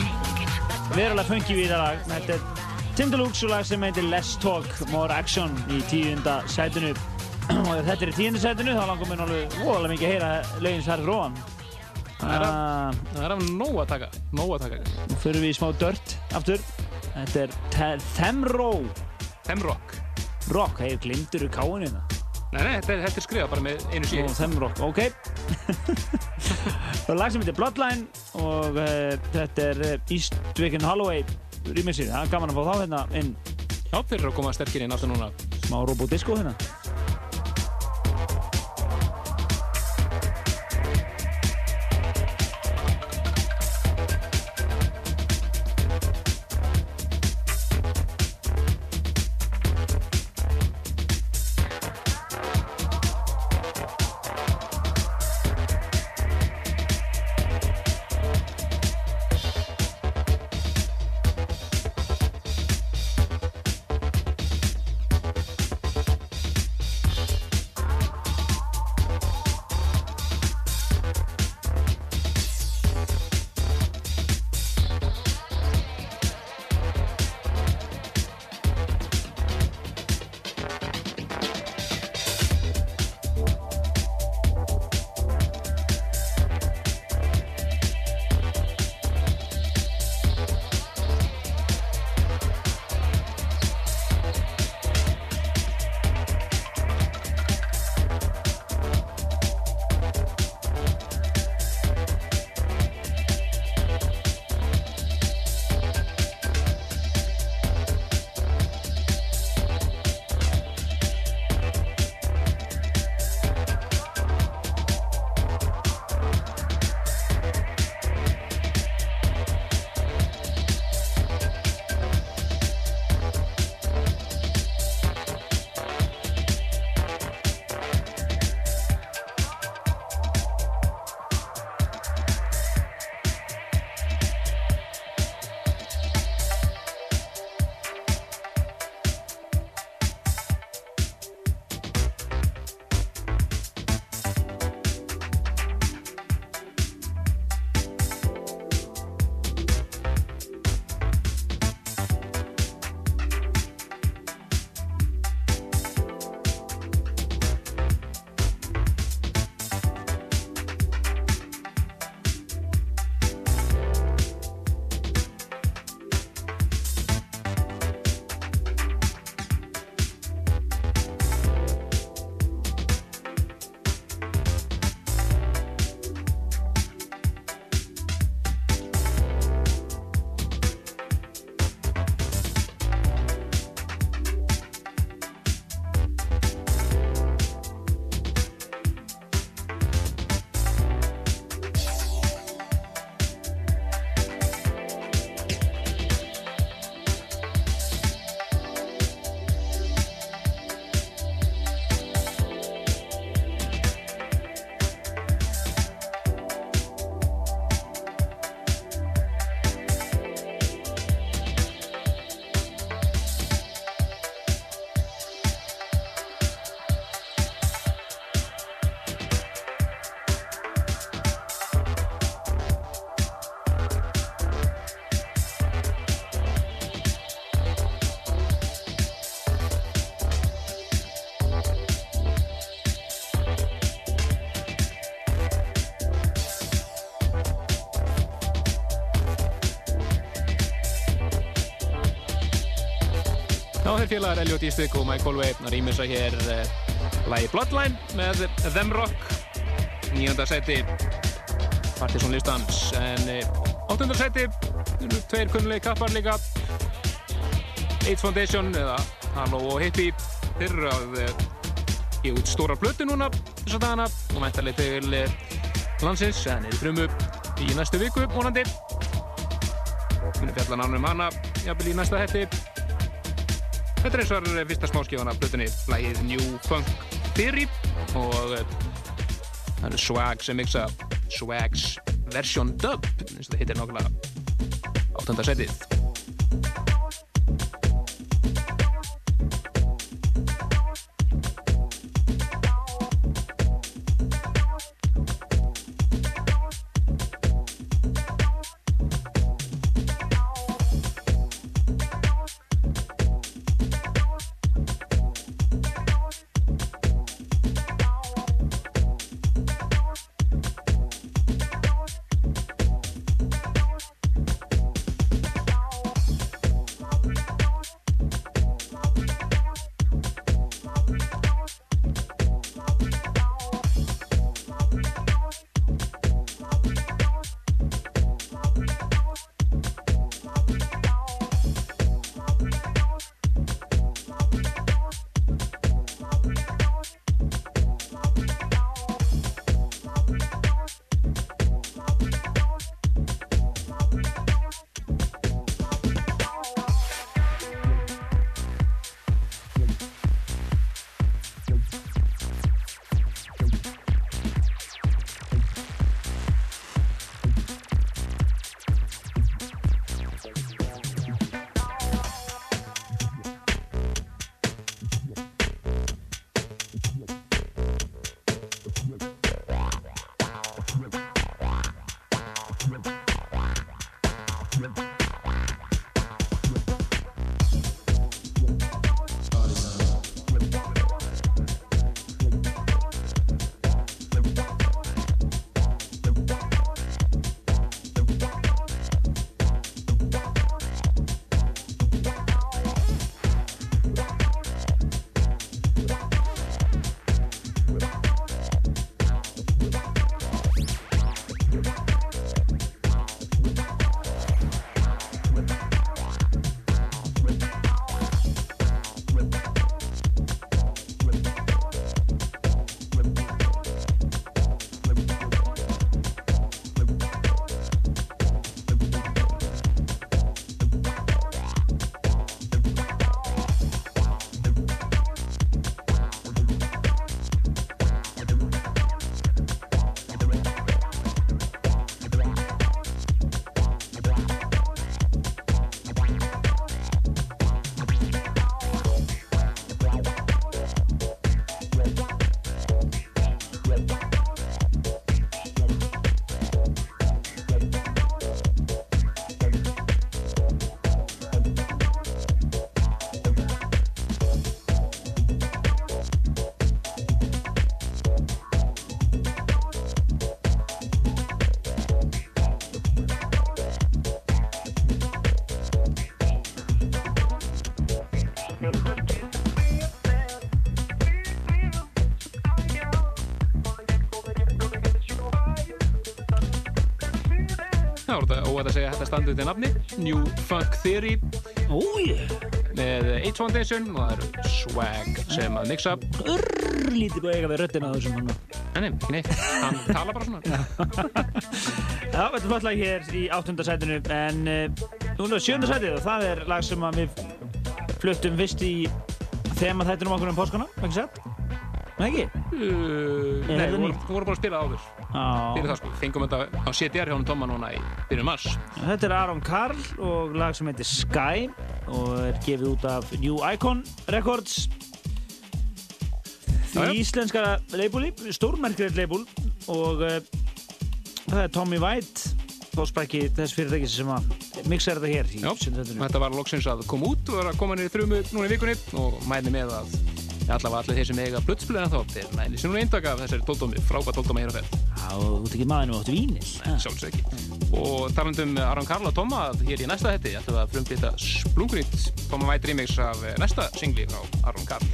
[0.93, 2.01] verulega funky við það.
[2.05, 6.91] Þetta er Deluxe og lag sem heitir Less Talk, More Action í tíunda sætinu.
[7.63, 10.61] og ef þetta er í tíunda sætinu þá langar mér alveg voðalega mikið að heyra
[10.67, 11.39] lögin sær róan.
[12.19, 14.79] Það er af, það er af nóg að taka, nóg að taka.
[15.09, 16.69] Nú fyrir við í smá dört aftur.
[17.07, 17.47] Þetta
[17.87, 18.71] er Themro
[19.49, 19.97] Themrock.
[20.53, 22.05] Rock, hei, glimtur úr káinu hérna.
[22.53, 24.29] Nei, nei, þetta er, er skrifað bara með einu Og síð.
[24.37, 25.07] Themrock, ok.
[27.05, 28.07] Það er lag sem heitir Bloodline
[28.41, 31.21] og uh, þetta er uh, Eastwick and Holloway
[31.67, 32.09] remixið.
[32.09, 33.35] Það er gaman að fá þá hérna inn
[33.91, 35.29] Já, fyrir að koma sterkir inn aftur núna.
[35.67, 36.55] smá robodisco hérna.
[244.05, 246.65] Þeir félagar Elliot Eastwick og Mike Holloway rýmisa hér uh,
[247.31, 249.15] lagi Bloodline með Them Rock.
[250.13, 250.75] Nýjönda seti
[251.97, 256.35] Partisan listans en uh, áttunda seti eru tveir kunnulegi kappar líka.
[258.05, 258.99] AIDS Foundation eða
[259.39, 260.13] Halo og Hippie
[260.61, 261.33] eru að uh,
[262.21, 265.35] gefa út stóra blötu núna þess að dagana og mæntarlega til uh,
[266.05, 267.09] landsins en er frumu
[267.57, 268.67] í næstu viku vonandi.
[270.35, 271.33] Munum fjalla nánum um hana
[271.65, 272.45] jafnvel í næsta hætti
[274.05, 276.89] Þetta er eins og var fyrsta smáskifan af blötunni lagið New Funk
[277.33, 277.63] Theory.
[278.13, 278.75] Og eh,
[279.79, 280.83] það eru Swag sem mixa
[281.33, 281.87] Swags
[282.29, 284.13] version dub eins og það heitir nákvæmlega
[285.17, 285.73] áttunda setið
[478.75, 481.35] Óvægt að segja að þetta standi undir nafni New Funk Theory.
[481.87, 482.33] Ói,
[482.97, 486.15] með H Foundation og það eru Swag sem að mixa
[487.15, 488.51] lítið búið eiga við röddina á þessum hann.
[488.97, 490.59] Nei, ekki neitt, hann tala bara svona.
[492.35, 495.07] Já, þetta er flott lag hér í áttunda sætinu en uh,
[495.39, 497.43] núna er sjönda sætið og það er lag sem við
[498.25, 498.93] fluttum fyrst í
[499.79, 501.39] þema þættinum okkur um páskana, ekki sett?
[502.19, 502.49] Nei, ekki?
[502.75, 505.07] uh, Nei, við vorum bara að spila áður
[505.75, 508.67] fyrir það sko, fengum þetta á CDR hann Tomma núna í byrjun mars
[508.97, 511.67] Þetta er Aron Karl og lag sem heitir Sky
[512.11, 514.85] og er gefið út af New Icon Records.
[516.95, 519.43] Því íslenska leibúli, stórmerkilegt leibúl
[519.91, 520.37] og uh,
[521.49, 522.55] það er Tommy White
[522.95, 524.45] fóspæki þess fyrirtækis sem að
[524.87, 526.21] mixa þetta hér sundhættinu.
[526.21, 529.41] þetta var loksins að koma út og að koma í þrjumu núna í vikunni og
[529.49, 530.15] mæni með að
[530.65, 533.67] allavega allir þeir sem eiga blötspilur en þá þeir næli sér nú eindaka af þessari
[533.67, 536.67] tóldómi, frábært tóldóma hér á Já, og þú ert ekki maður nú átt vínil.
[537.03, 537.43] sjálfsög ekki.
[537.95, 542.15] Og talandum Aron Karl og Tóma hér í næsta hætti ætlum við að frumflýta Splungrít
[542.49, 545.05] Tóma White remix af eh, næsta singli frá Aron Karl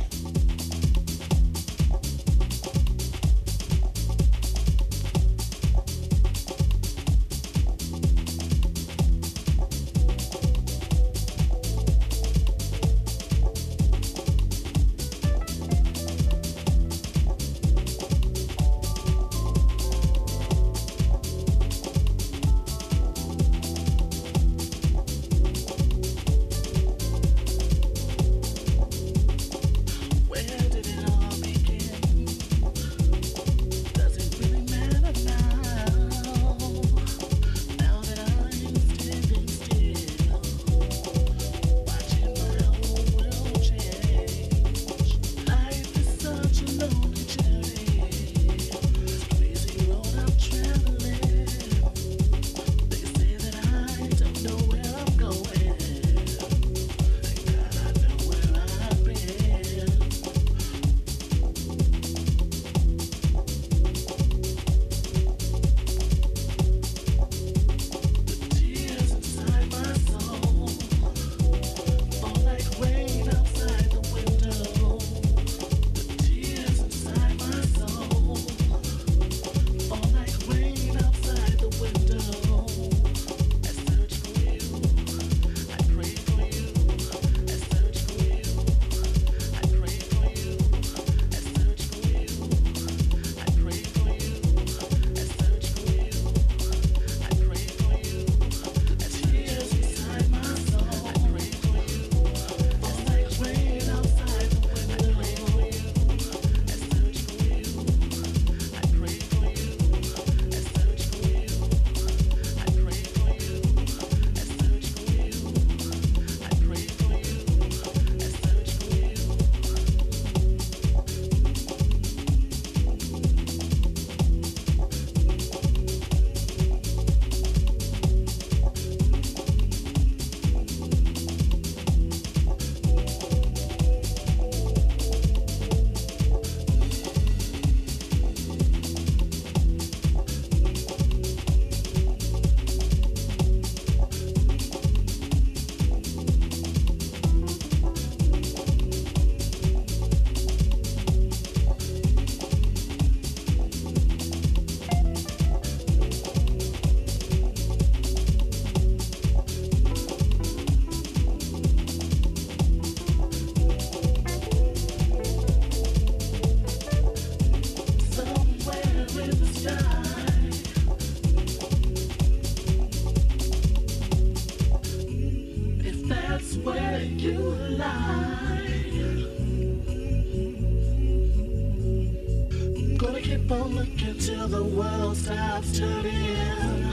[183.32, 186.91] keep on looking till the world stops turning.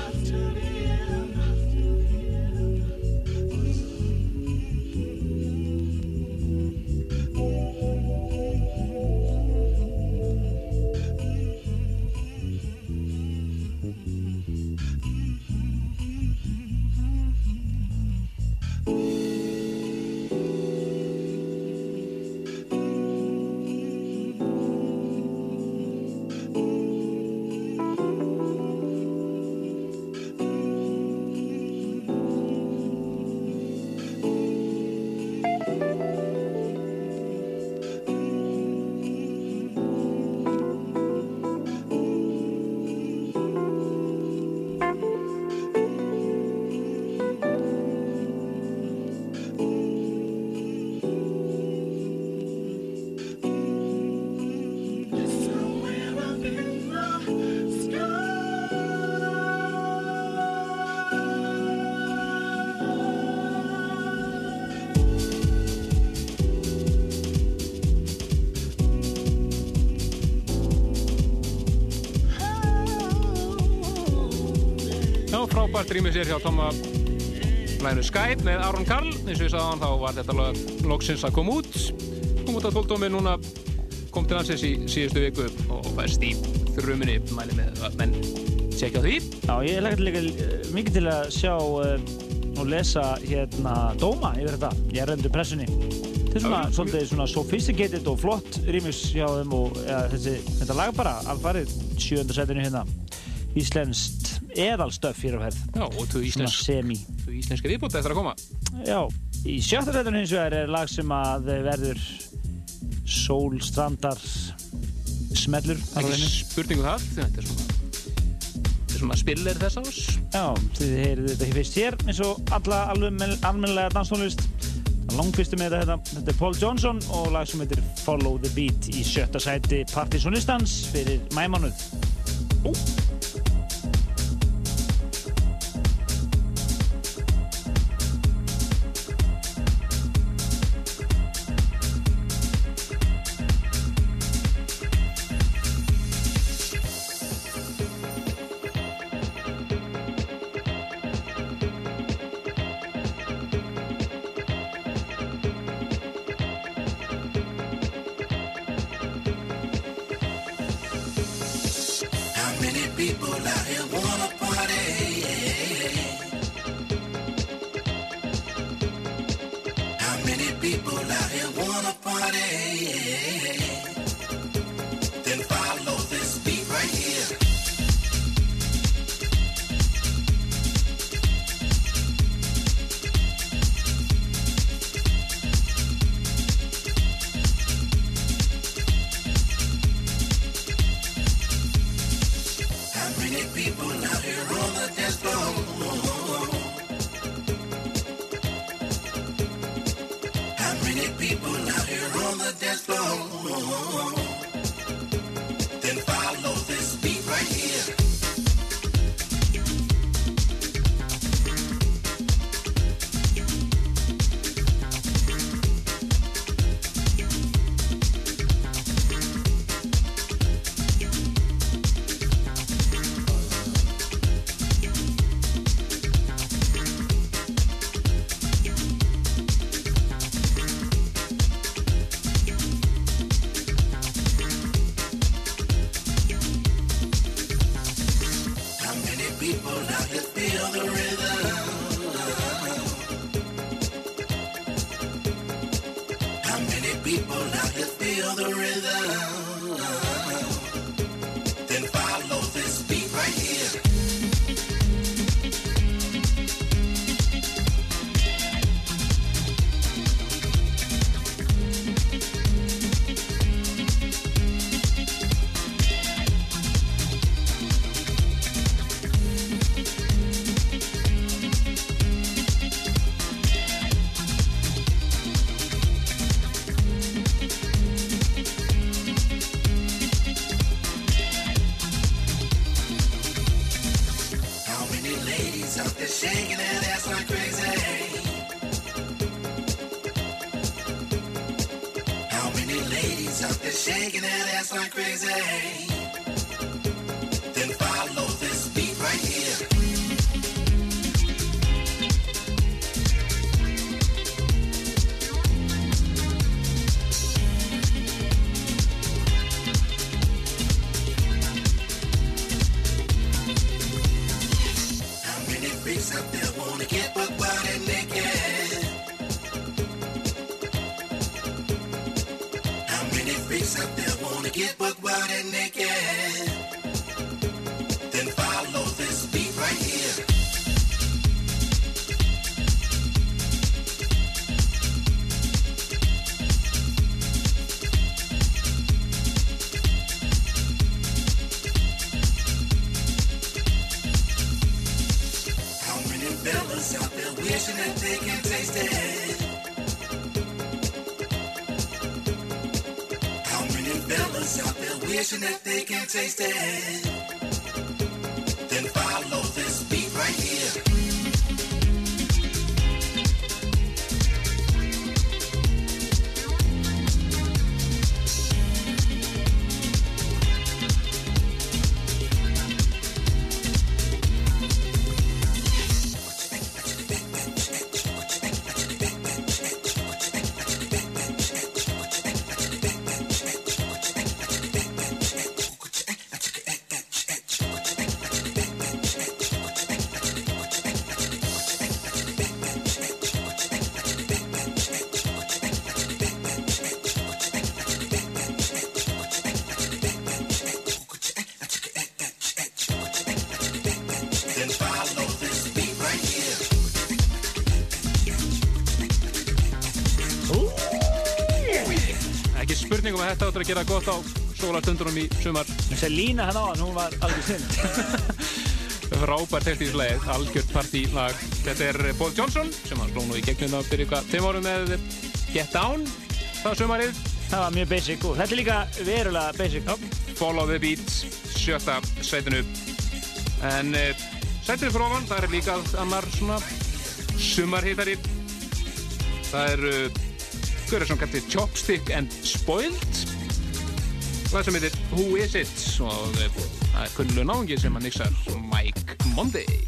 [76.09, 76.67] komið sér hjá Tóma
[77.85, 79.11] lænu Skype með Aron Karl.
[79.29, 81.75] Eins og ég sagði hann þá var þetta lag loksins að koma út.
[82.47, 83.35] Kom út að fólkdómi núna
[84.15, 86.31] kom til hansins í síðustu viku og fæst í
[86.79, 88.15] þrjuminni mæli með menn
[88.73, 89.19] tjekka því.
[89.43, 91.53] Já, ég legði líka eh, mikið til að sjá
[91.85, 92.15] eh,
[92.55, 95.69] og lesa hérna Dóma yfir þetta, ég rendu pressunni.
[95.69, 100.39] Þetta er svona Já, svolítið svona sophisticated og flott rýmis hjá þeim og ja, þessi,
[100.63, 102.87] þetta lag bara alfarið sjöndarsætinu hérna.
[103.59, 104.18] Íslensk
[104.59, 106.71] eðalstöf hér á herð Já, og þú íslensk
[107.39, 108.35] íslenski viðbúti eftir að koma.
[108.87, 109.01] Já,
[109.47, 112.03] í sjötta setun hins vegar er lag sem að verður
[113.09, 114.21] sólstrandar
[115.39, 120.01] smellur Spurningu um það, þetta er svona þetta er svona spillir þess aðs
[120.35, 120.45] Já,
[120.79, 124.45] þið heyrðu þetta ekki fyrst hér eins og alla almenlega danstónlist.
[125.17, 128.91] Langfyrstum er þetta, hérna, þetta er Paul Johnson og lag sem heitir Follow the Beat
[128.93, 131.87] í sjötta sæti Partisonistans fyrir mæmanuð
[132.69, 133.08] Ó
[413.47, 414.17] áttur að gera gott á
[414.59, 415.69] sólarstundunum í sumar.
[415.89, 417.67] Þessi lína hann á hann, hún var alveg snill.
[419.19, 421.43] Frábært textíslegið, algjört partílag.
[421.65, 424.67] Þetta er Paul Johnson sem hann sló nú í gegnum það fyrir eitthvað fimm árum
[424.67, 424.95] með
[425.55, 426.05] Get Down
[426.63, 427.21] það sumarið.
[427.49, 429.89] Það var mjög basic og þetta er líka verulega basic.
[429.89, 429.95] Já,
[430.39, 431.15] Follow the Beat,
[431.57, 432.63] sjötta sætinu.
[433.73, 434.25] En uh,
[434.67, 436.59] sætinu fyrir ofan, það er líka annar svona
[437.39, 438.19] sumarhittari.
[439.49, 440.25] Það er uh,
[440.89, 443.08] Görður sem kallir Chopstick and Spoiled.
[444.49, 446.63] Það sem heitir Who Is It og uh,
[446.95, 448.33] það er kunnulega náðungi sem hann nixar
[448.71, 449.88] Mike Monday.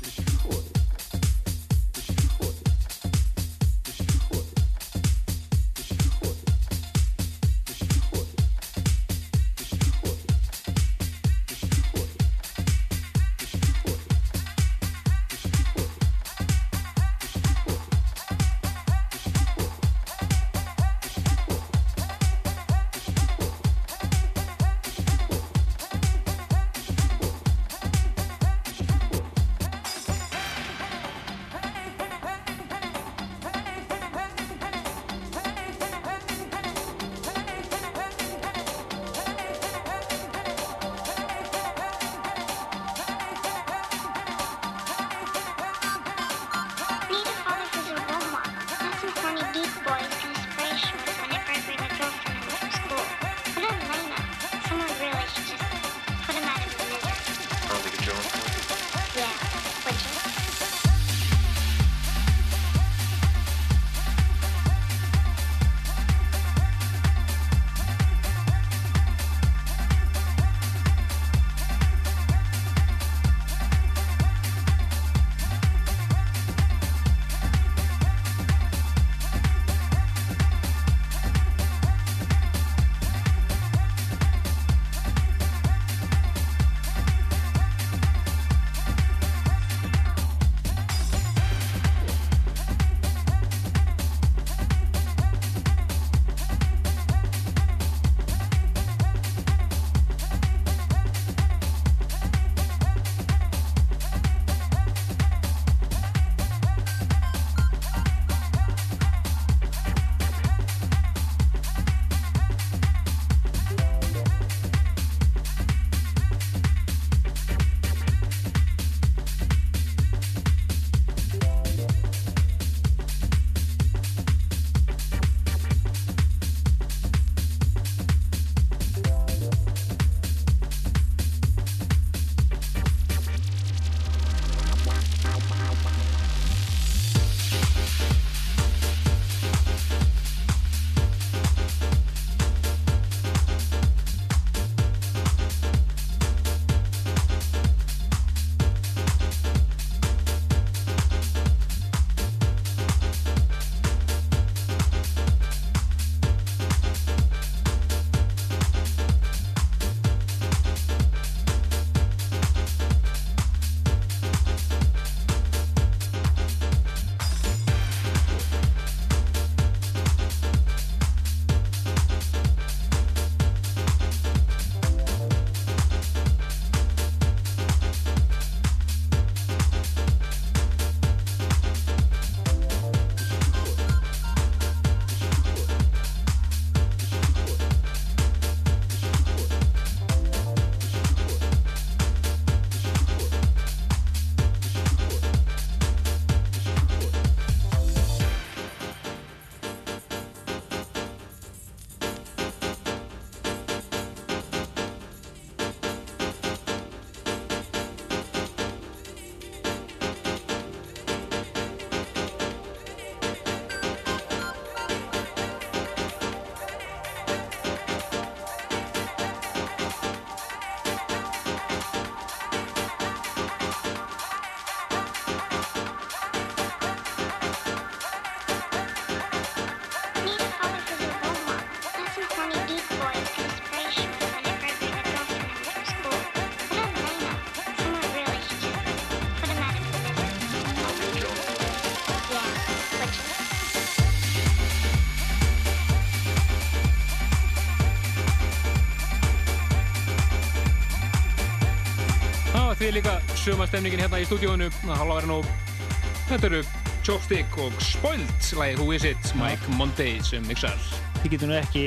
[252.91, 256.63] Er líka sumastemningin hérna í stúdíónu Þetta eru
[257.07, 260.75] Chopstick og Spoiled lagið Who Is It, Mike Monday sem mixar
[261.21, 261.85] Þið getur nú ekki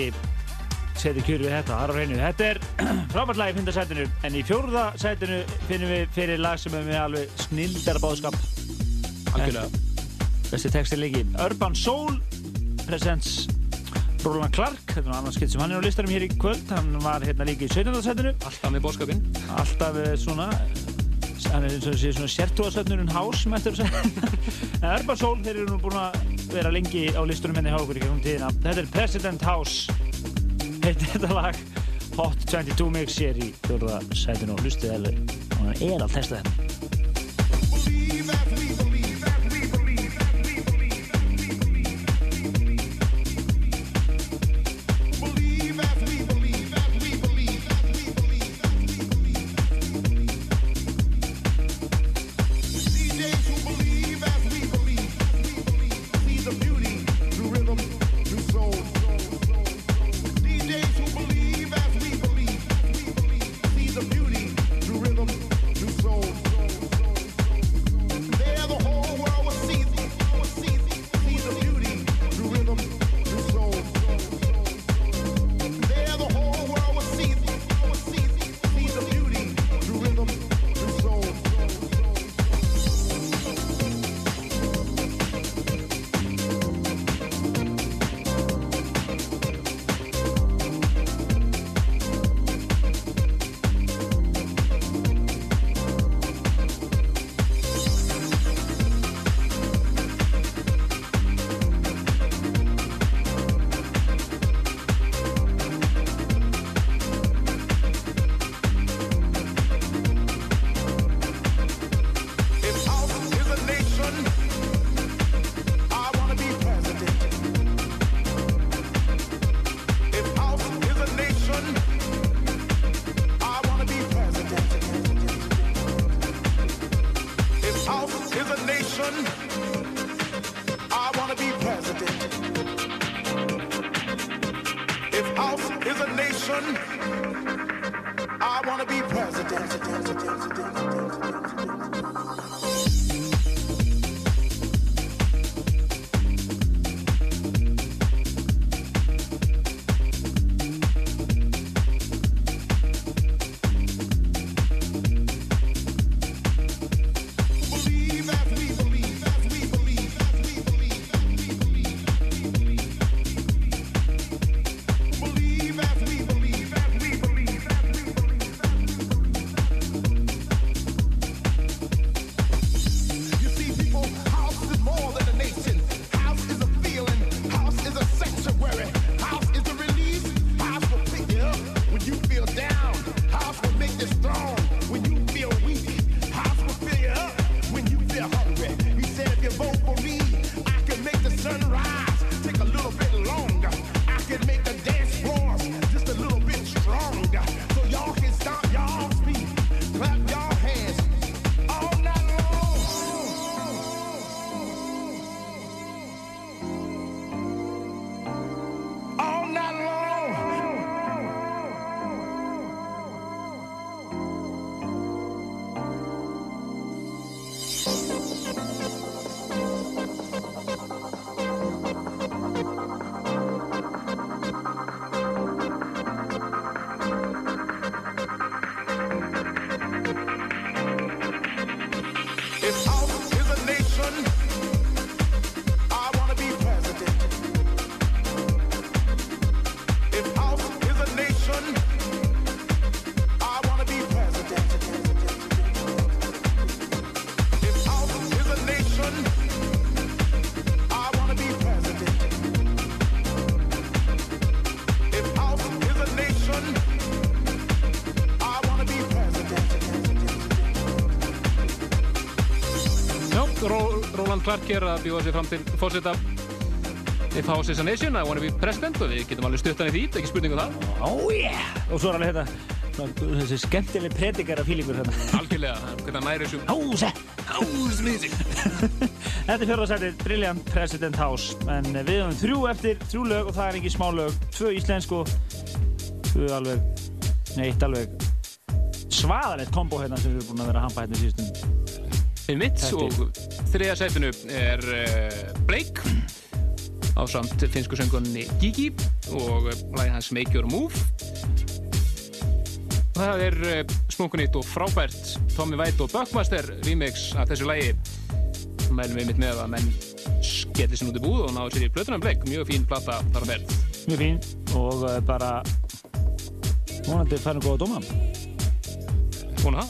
[0.96, 2.20] setja kjör við þetta, er á hreinu.
[2.22, 2.62] Þetta er
[3.12, 6.88] frábært lag í fynda sætinu, en í fjórða sætinu finnum við fyrir lag sem er
[6.88, 8.38] með alveg snildara báðskap.
[9.34, 9.84] Algjörlega.
[10.54, 11.26] Þessi text er líki.
[11.44, 12.16] Urban Soul
[12.86, 13.50] presents
[14.24, 16.64] Roland Clark, þetta er annars skilt sem hann er á listanum hér í kvöld.
[16.72, 18.00] Hann var hérna líka í 17.
[18.06, 18.32] sætinu.
[18.48, 19.24] Alltaf með bóðskapinn.
[19.60, 20.48] Alltaf eh, svona,
[21.54, 24.32] hann er eins og sé svona sértóðasöfnurinn hás sem eftir að segja.
[24.82, 26.18] en Urban Soul, þeir eru nú búin að
[26.54, 28.52] vera lengi á listunum henni hjá okkur í gegnum tíðina.
[28.66, 29.98] Þetta er President House,
[30.84, 31.64] heitir þetta lag.
[32.18, 36.73] Hot 22 mix hér í fjórða sætinu og hlustið hann er að testa þetta.
[264.54, 266.12] Clark er að bjóða sig fram til fórseta
[267.34, 269.94] If House is a Nation, I wanna be president og við getum alveg stuttan í
[269.96, 270.76] því, ekki spurning um það.
[271.08, 271.64] Oh yeah!
[271.88, 272.52] Og svo er alveg
[272.94, 273.08] svona,
[273.40, 275.16] þessi skemmtileg predikara fílingur hérna.
[275.40, 277.10] Algjörlega, hvernig næri þessum House!
[277.48, 278.38] House music!
[279.48, 283.72] Þetta er fjörðarsætið Brilliant President House en við höfum þrjú eftir, þrjú lög og það
[283.72, 285.34] er ekki smá lög tvö íslensk og
[286.30, 286.86] tvö alveg,
[287.58, 288.14] neitt alveg
[289.10, 291.74] svaðalegt kombo hérna sem við erum búin að vera að hampa hérna í síðustum
[292.52, 296.04] Einmitt, og þriðja sætinu er uh, Blake
[297.18, 298.92] á samt finsku söngunni Gigi
[299.34, 300.94] og lagi hans Make Your Move.
[303.18, 307.96] Það er uh, smunkunýtt og frábært Tommy White og Buckmaster remix af þessu lagi.
[308.94, 309.90] Mælum við mitt með að menn
[310.46, 313.42] skellir sér út í búð og náðu sér í plötunum blik mjög fín plata þar
[313.42, 313.76] á verð
[314.06, 314.40] Mjög fín
[314.78, 315.56] og bara
[317.08, 318.06] vonandi færðum góða dóma.
[319.64, 319.90] Vona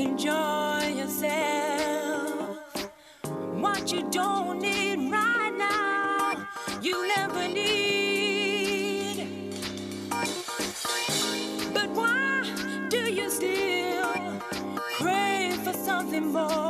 [0.00, 2.56] Enjoy yourself.
[3.60, 6.46] What you don't need right now,
[6.80, 9.18] you never need.
[11.74, 14.14] But why do you still
[14.96, 16.69] crave for something more?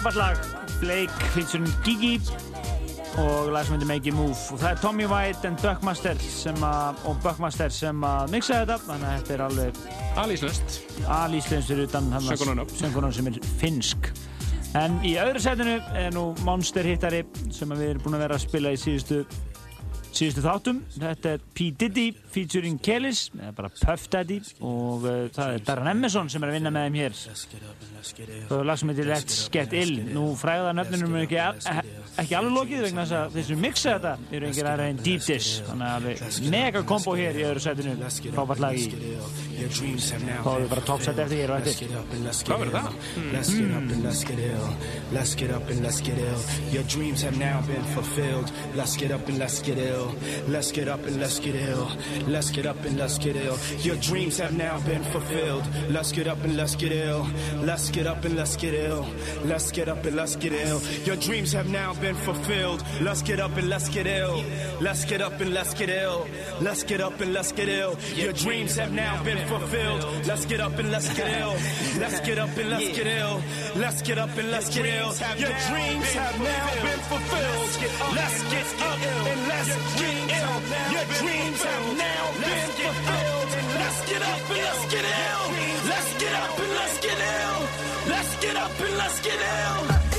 [0.00, 0.36] Frábært lag,
[0.80, 2.20] Blake featuring Gigi
[3.20, 4.36] og lag sem heitir Make You Move.
[4.52, 8.78] Og það er Tommy White and Buckmaster sem að, og Buckmaster sem að mixa þetta
[8.86, 9.82] þannig að þetta er alveg
[10.22, 14.08] Alíslenskt Alíslenskt fyrir utan söngkonan sem er finnsk
[14.78, 17.20] en í öðru setinu er nú Monster hittari
[17.52, 19.24] sem við erum búin að vera að spila í síðustu
[20.16, 20.80] síðustu þáttum.
[20.96, 21.70] Þetta er P.
[21.76, 26.52] Diddy featuring Kellis eða bara Puff Daddy og uh, það er Darren Emerson sem er
[26.52, 27.20] að vinna með þeim hér.
[27.60, 27.99] er
[28.70, 31.38] lag sem heitir Let's Get Ill nú fræða nöfnunum er ekki,
[32.22, 35.26] ekki alveg lokið vegna þess að þeir sem mixa þetta eru engir aðra en Deep
[35.26, 37.96] Dish þannig að við mega kombo hér í öðru setinu
[38.34, 38.88] frábært lag í
[39.60, 41.90] þá er við bara toppsett eftir hér og eftir
[42.50, 42.94] Hvað verður það?
[43.32, 44.68] Let's get up and let's get ill.
[45.12, 46.42] Let's get up and let's get ill.
[46.72, 48.50] Your dreams have now been fulfilled.
[48.74, 50.14] Let's get up and let's get ill.
[50.48, 51.88] Let's get up and let's get ill.
[52.26, 53.58] Let's get up and let's get ill.
[53.80, 55.64] Your dreams have now been fulfilled.
[55.90, 57.26] Let's get up and let's get ill.
[57.62, 59.06] Let's get up and let's get ill.
[59.44, 60.80] Let's get up and let's get ill.
[61.04, 62.82] Your dreams have now been fulfilled.
[63.00, 64.42] Let's get up and let's get ill.
[64.80, 66.26] Let's get up and let's get ill.
[66.60, 67.96] Let's get up and let's get ill.
[68.14, 70.02] Your dreams have now been fulfilled.
[70.26, 71.54] Let's get up and let's get ill.
[71.98, 73.42] Let's get up and let's get ill.
[73.76, 75.12] Let's get up and let's get ill.
[75.38, 77.70] Your dreams have now been fulfilled.
[78.14, 79.00] Let's get up
[79.30, 80.60] and let's get ill.
[80.94, 83.50] Your dreams have now been fulfilled.
[83.80, 85.40] Let's get up and let's get ill.
[85.88, 87.79] Let's get up and let's get ill.
[88.40, 90.09] Get up and let's get ill.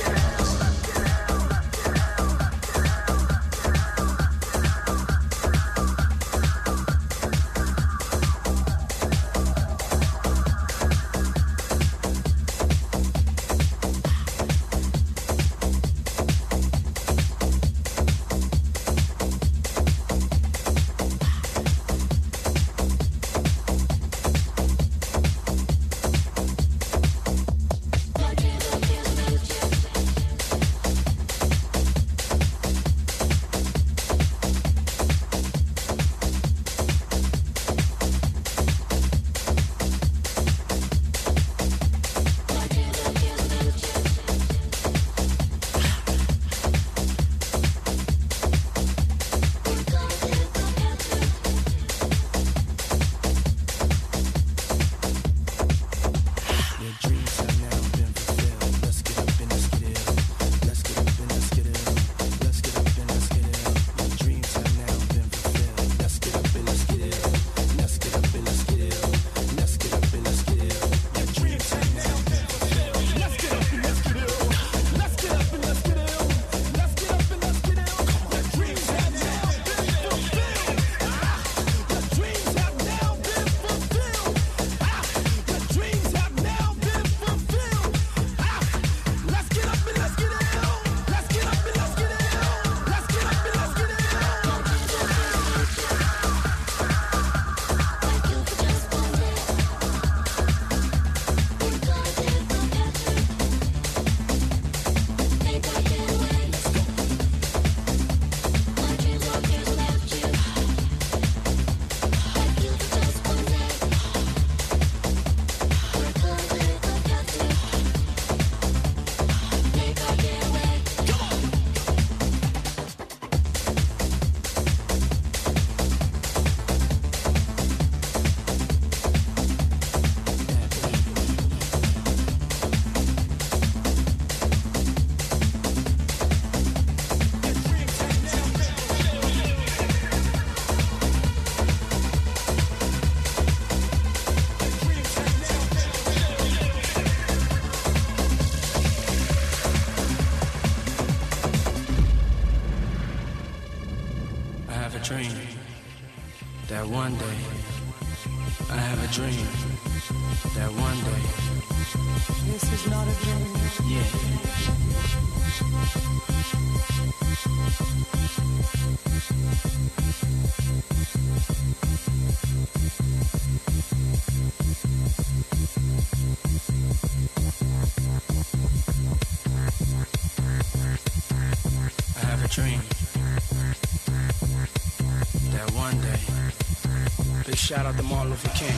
[187.72, 188.76] Shout out to Martin Luther King.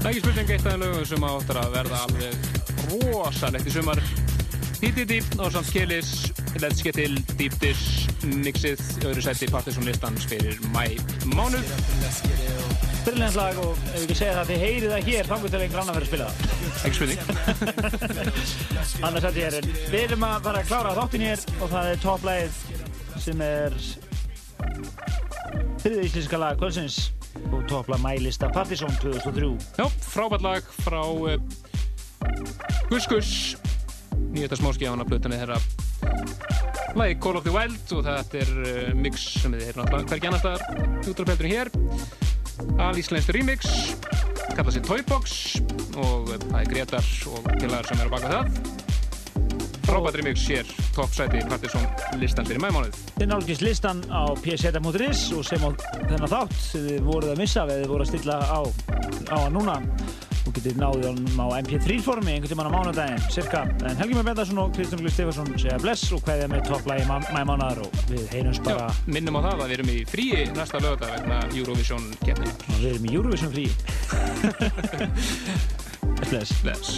[0.00, 2.32] Ekki spurning eitt af lögum sem áttur að verða alveg
[2.88, 4.00] rosalegt í sumar.
[4.80, 6.14] Hítið dýp og samt skilis,
[6.56, 10.84] Let's Get Ill, Deep Dish, mixið, öðru seti Partisan listans fyrir mæ
[11.32, 11.66] mánuð.
[13.00, 15.80] Fyrirlegans lag og ef við ekki segja það þið heyrið það hér þangur til einhver
[15.82, 16.36] annar verið að spila það.
[16.84, 17.20] Ekki spurning.
[19.08, 22.54] Annars þetta er, við erum að fara að klára þáttin hér og það er topplægið
[23.24, 23.78] sem er
[25.80, 27.00] þriðið íslenska lag kvöldsins
[27.50, 29.52] og topplag mælista Partizón 2003.
[29.80, 31.36] Já, frábært lag frá uh,
[32.90, 33.30] Gus Gus,
[34.28, 36.59] nýjasta smáskjáðan af plötunni þeirra
[36.96, 40.30] lagi Call of the Wild og þetta er uh, mix sem þið er náttúrulega hvergi
[40.30, 40.84] annar staðar.
[41.04, 41.70] Útrafpeldurinn hér.
[42.82, 43.70] Alíslenskt remix
[44.56, 45.36] kalla sér Toybox
[46.00, 48.78] og uh, það er Gretar og félagar sem eru að baka það.
[49.90, 51.86] Frábært remix hér toppsæti Partisan
[52.20, 55.70] listan fyrir mæmánuð Þið nálgist listan á pseta.is og sem á
[56.04, 58.60] þennan þátt þið voruð að missa eða þið voruð að stilla á,
[59.34, 59.80] á hann núna
[60.46, 61.04] og getið náðið
[61.36, 65.12] á MP3 formi einhvern tímann á mánudaginn, cirka en Helgi Már Bendarsson og Kristján Glúi
[65.12, 68.88] Stefansson segja bless og hvaðið með topplægi mæmánaðar og við heyrums bara.
[68.88, 72.90] Já, minnum á það að við erum í fríi næsta lögða vegna Eurovision og við
[72.94, 73.66] erum í Eurovision frí.
[76.30, 76.52] Bless.
[76.62, 76.88] Bless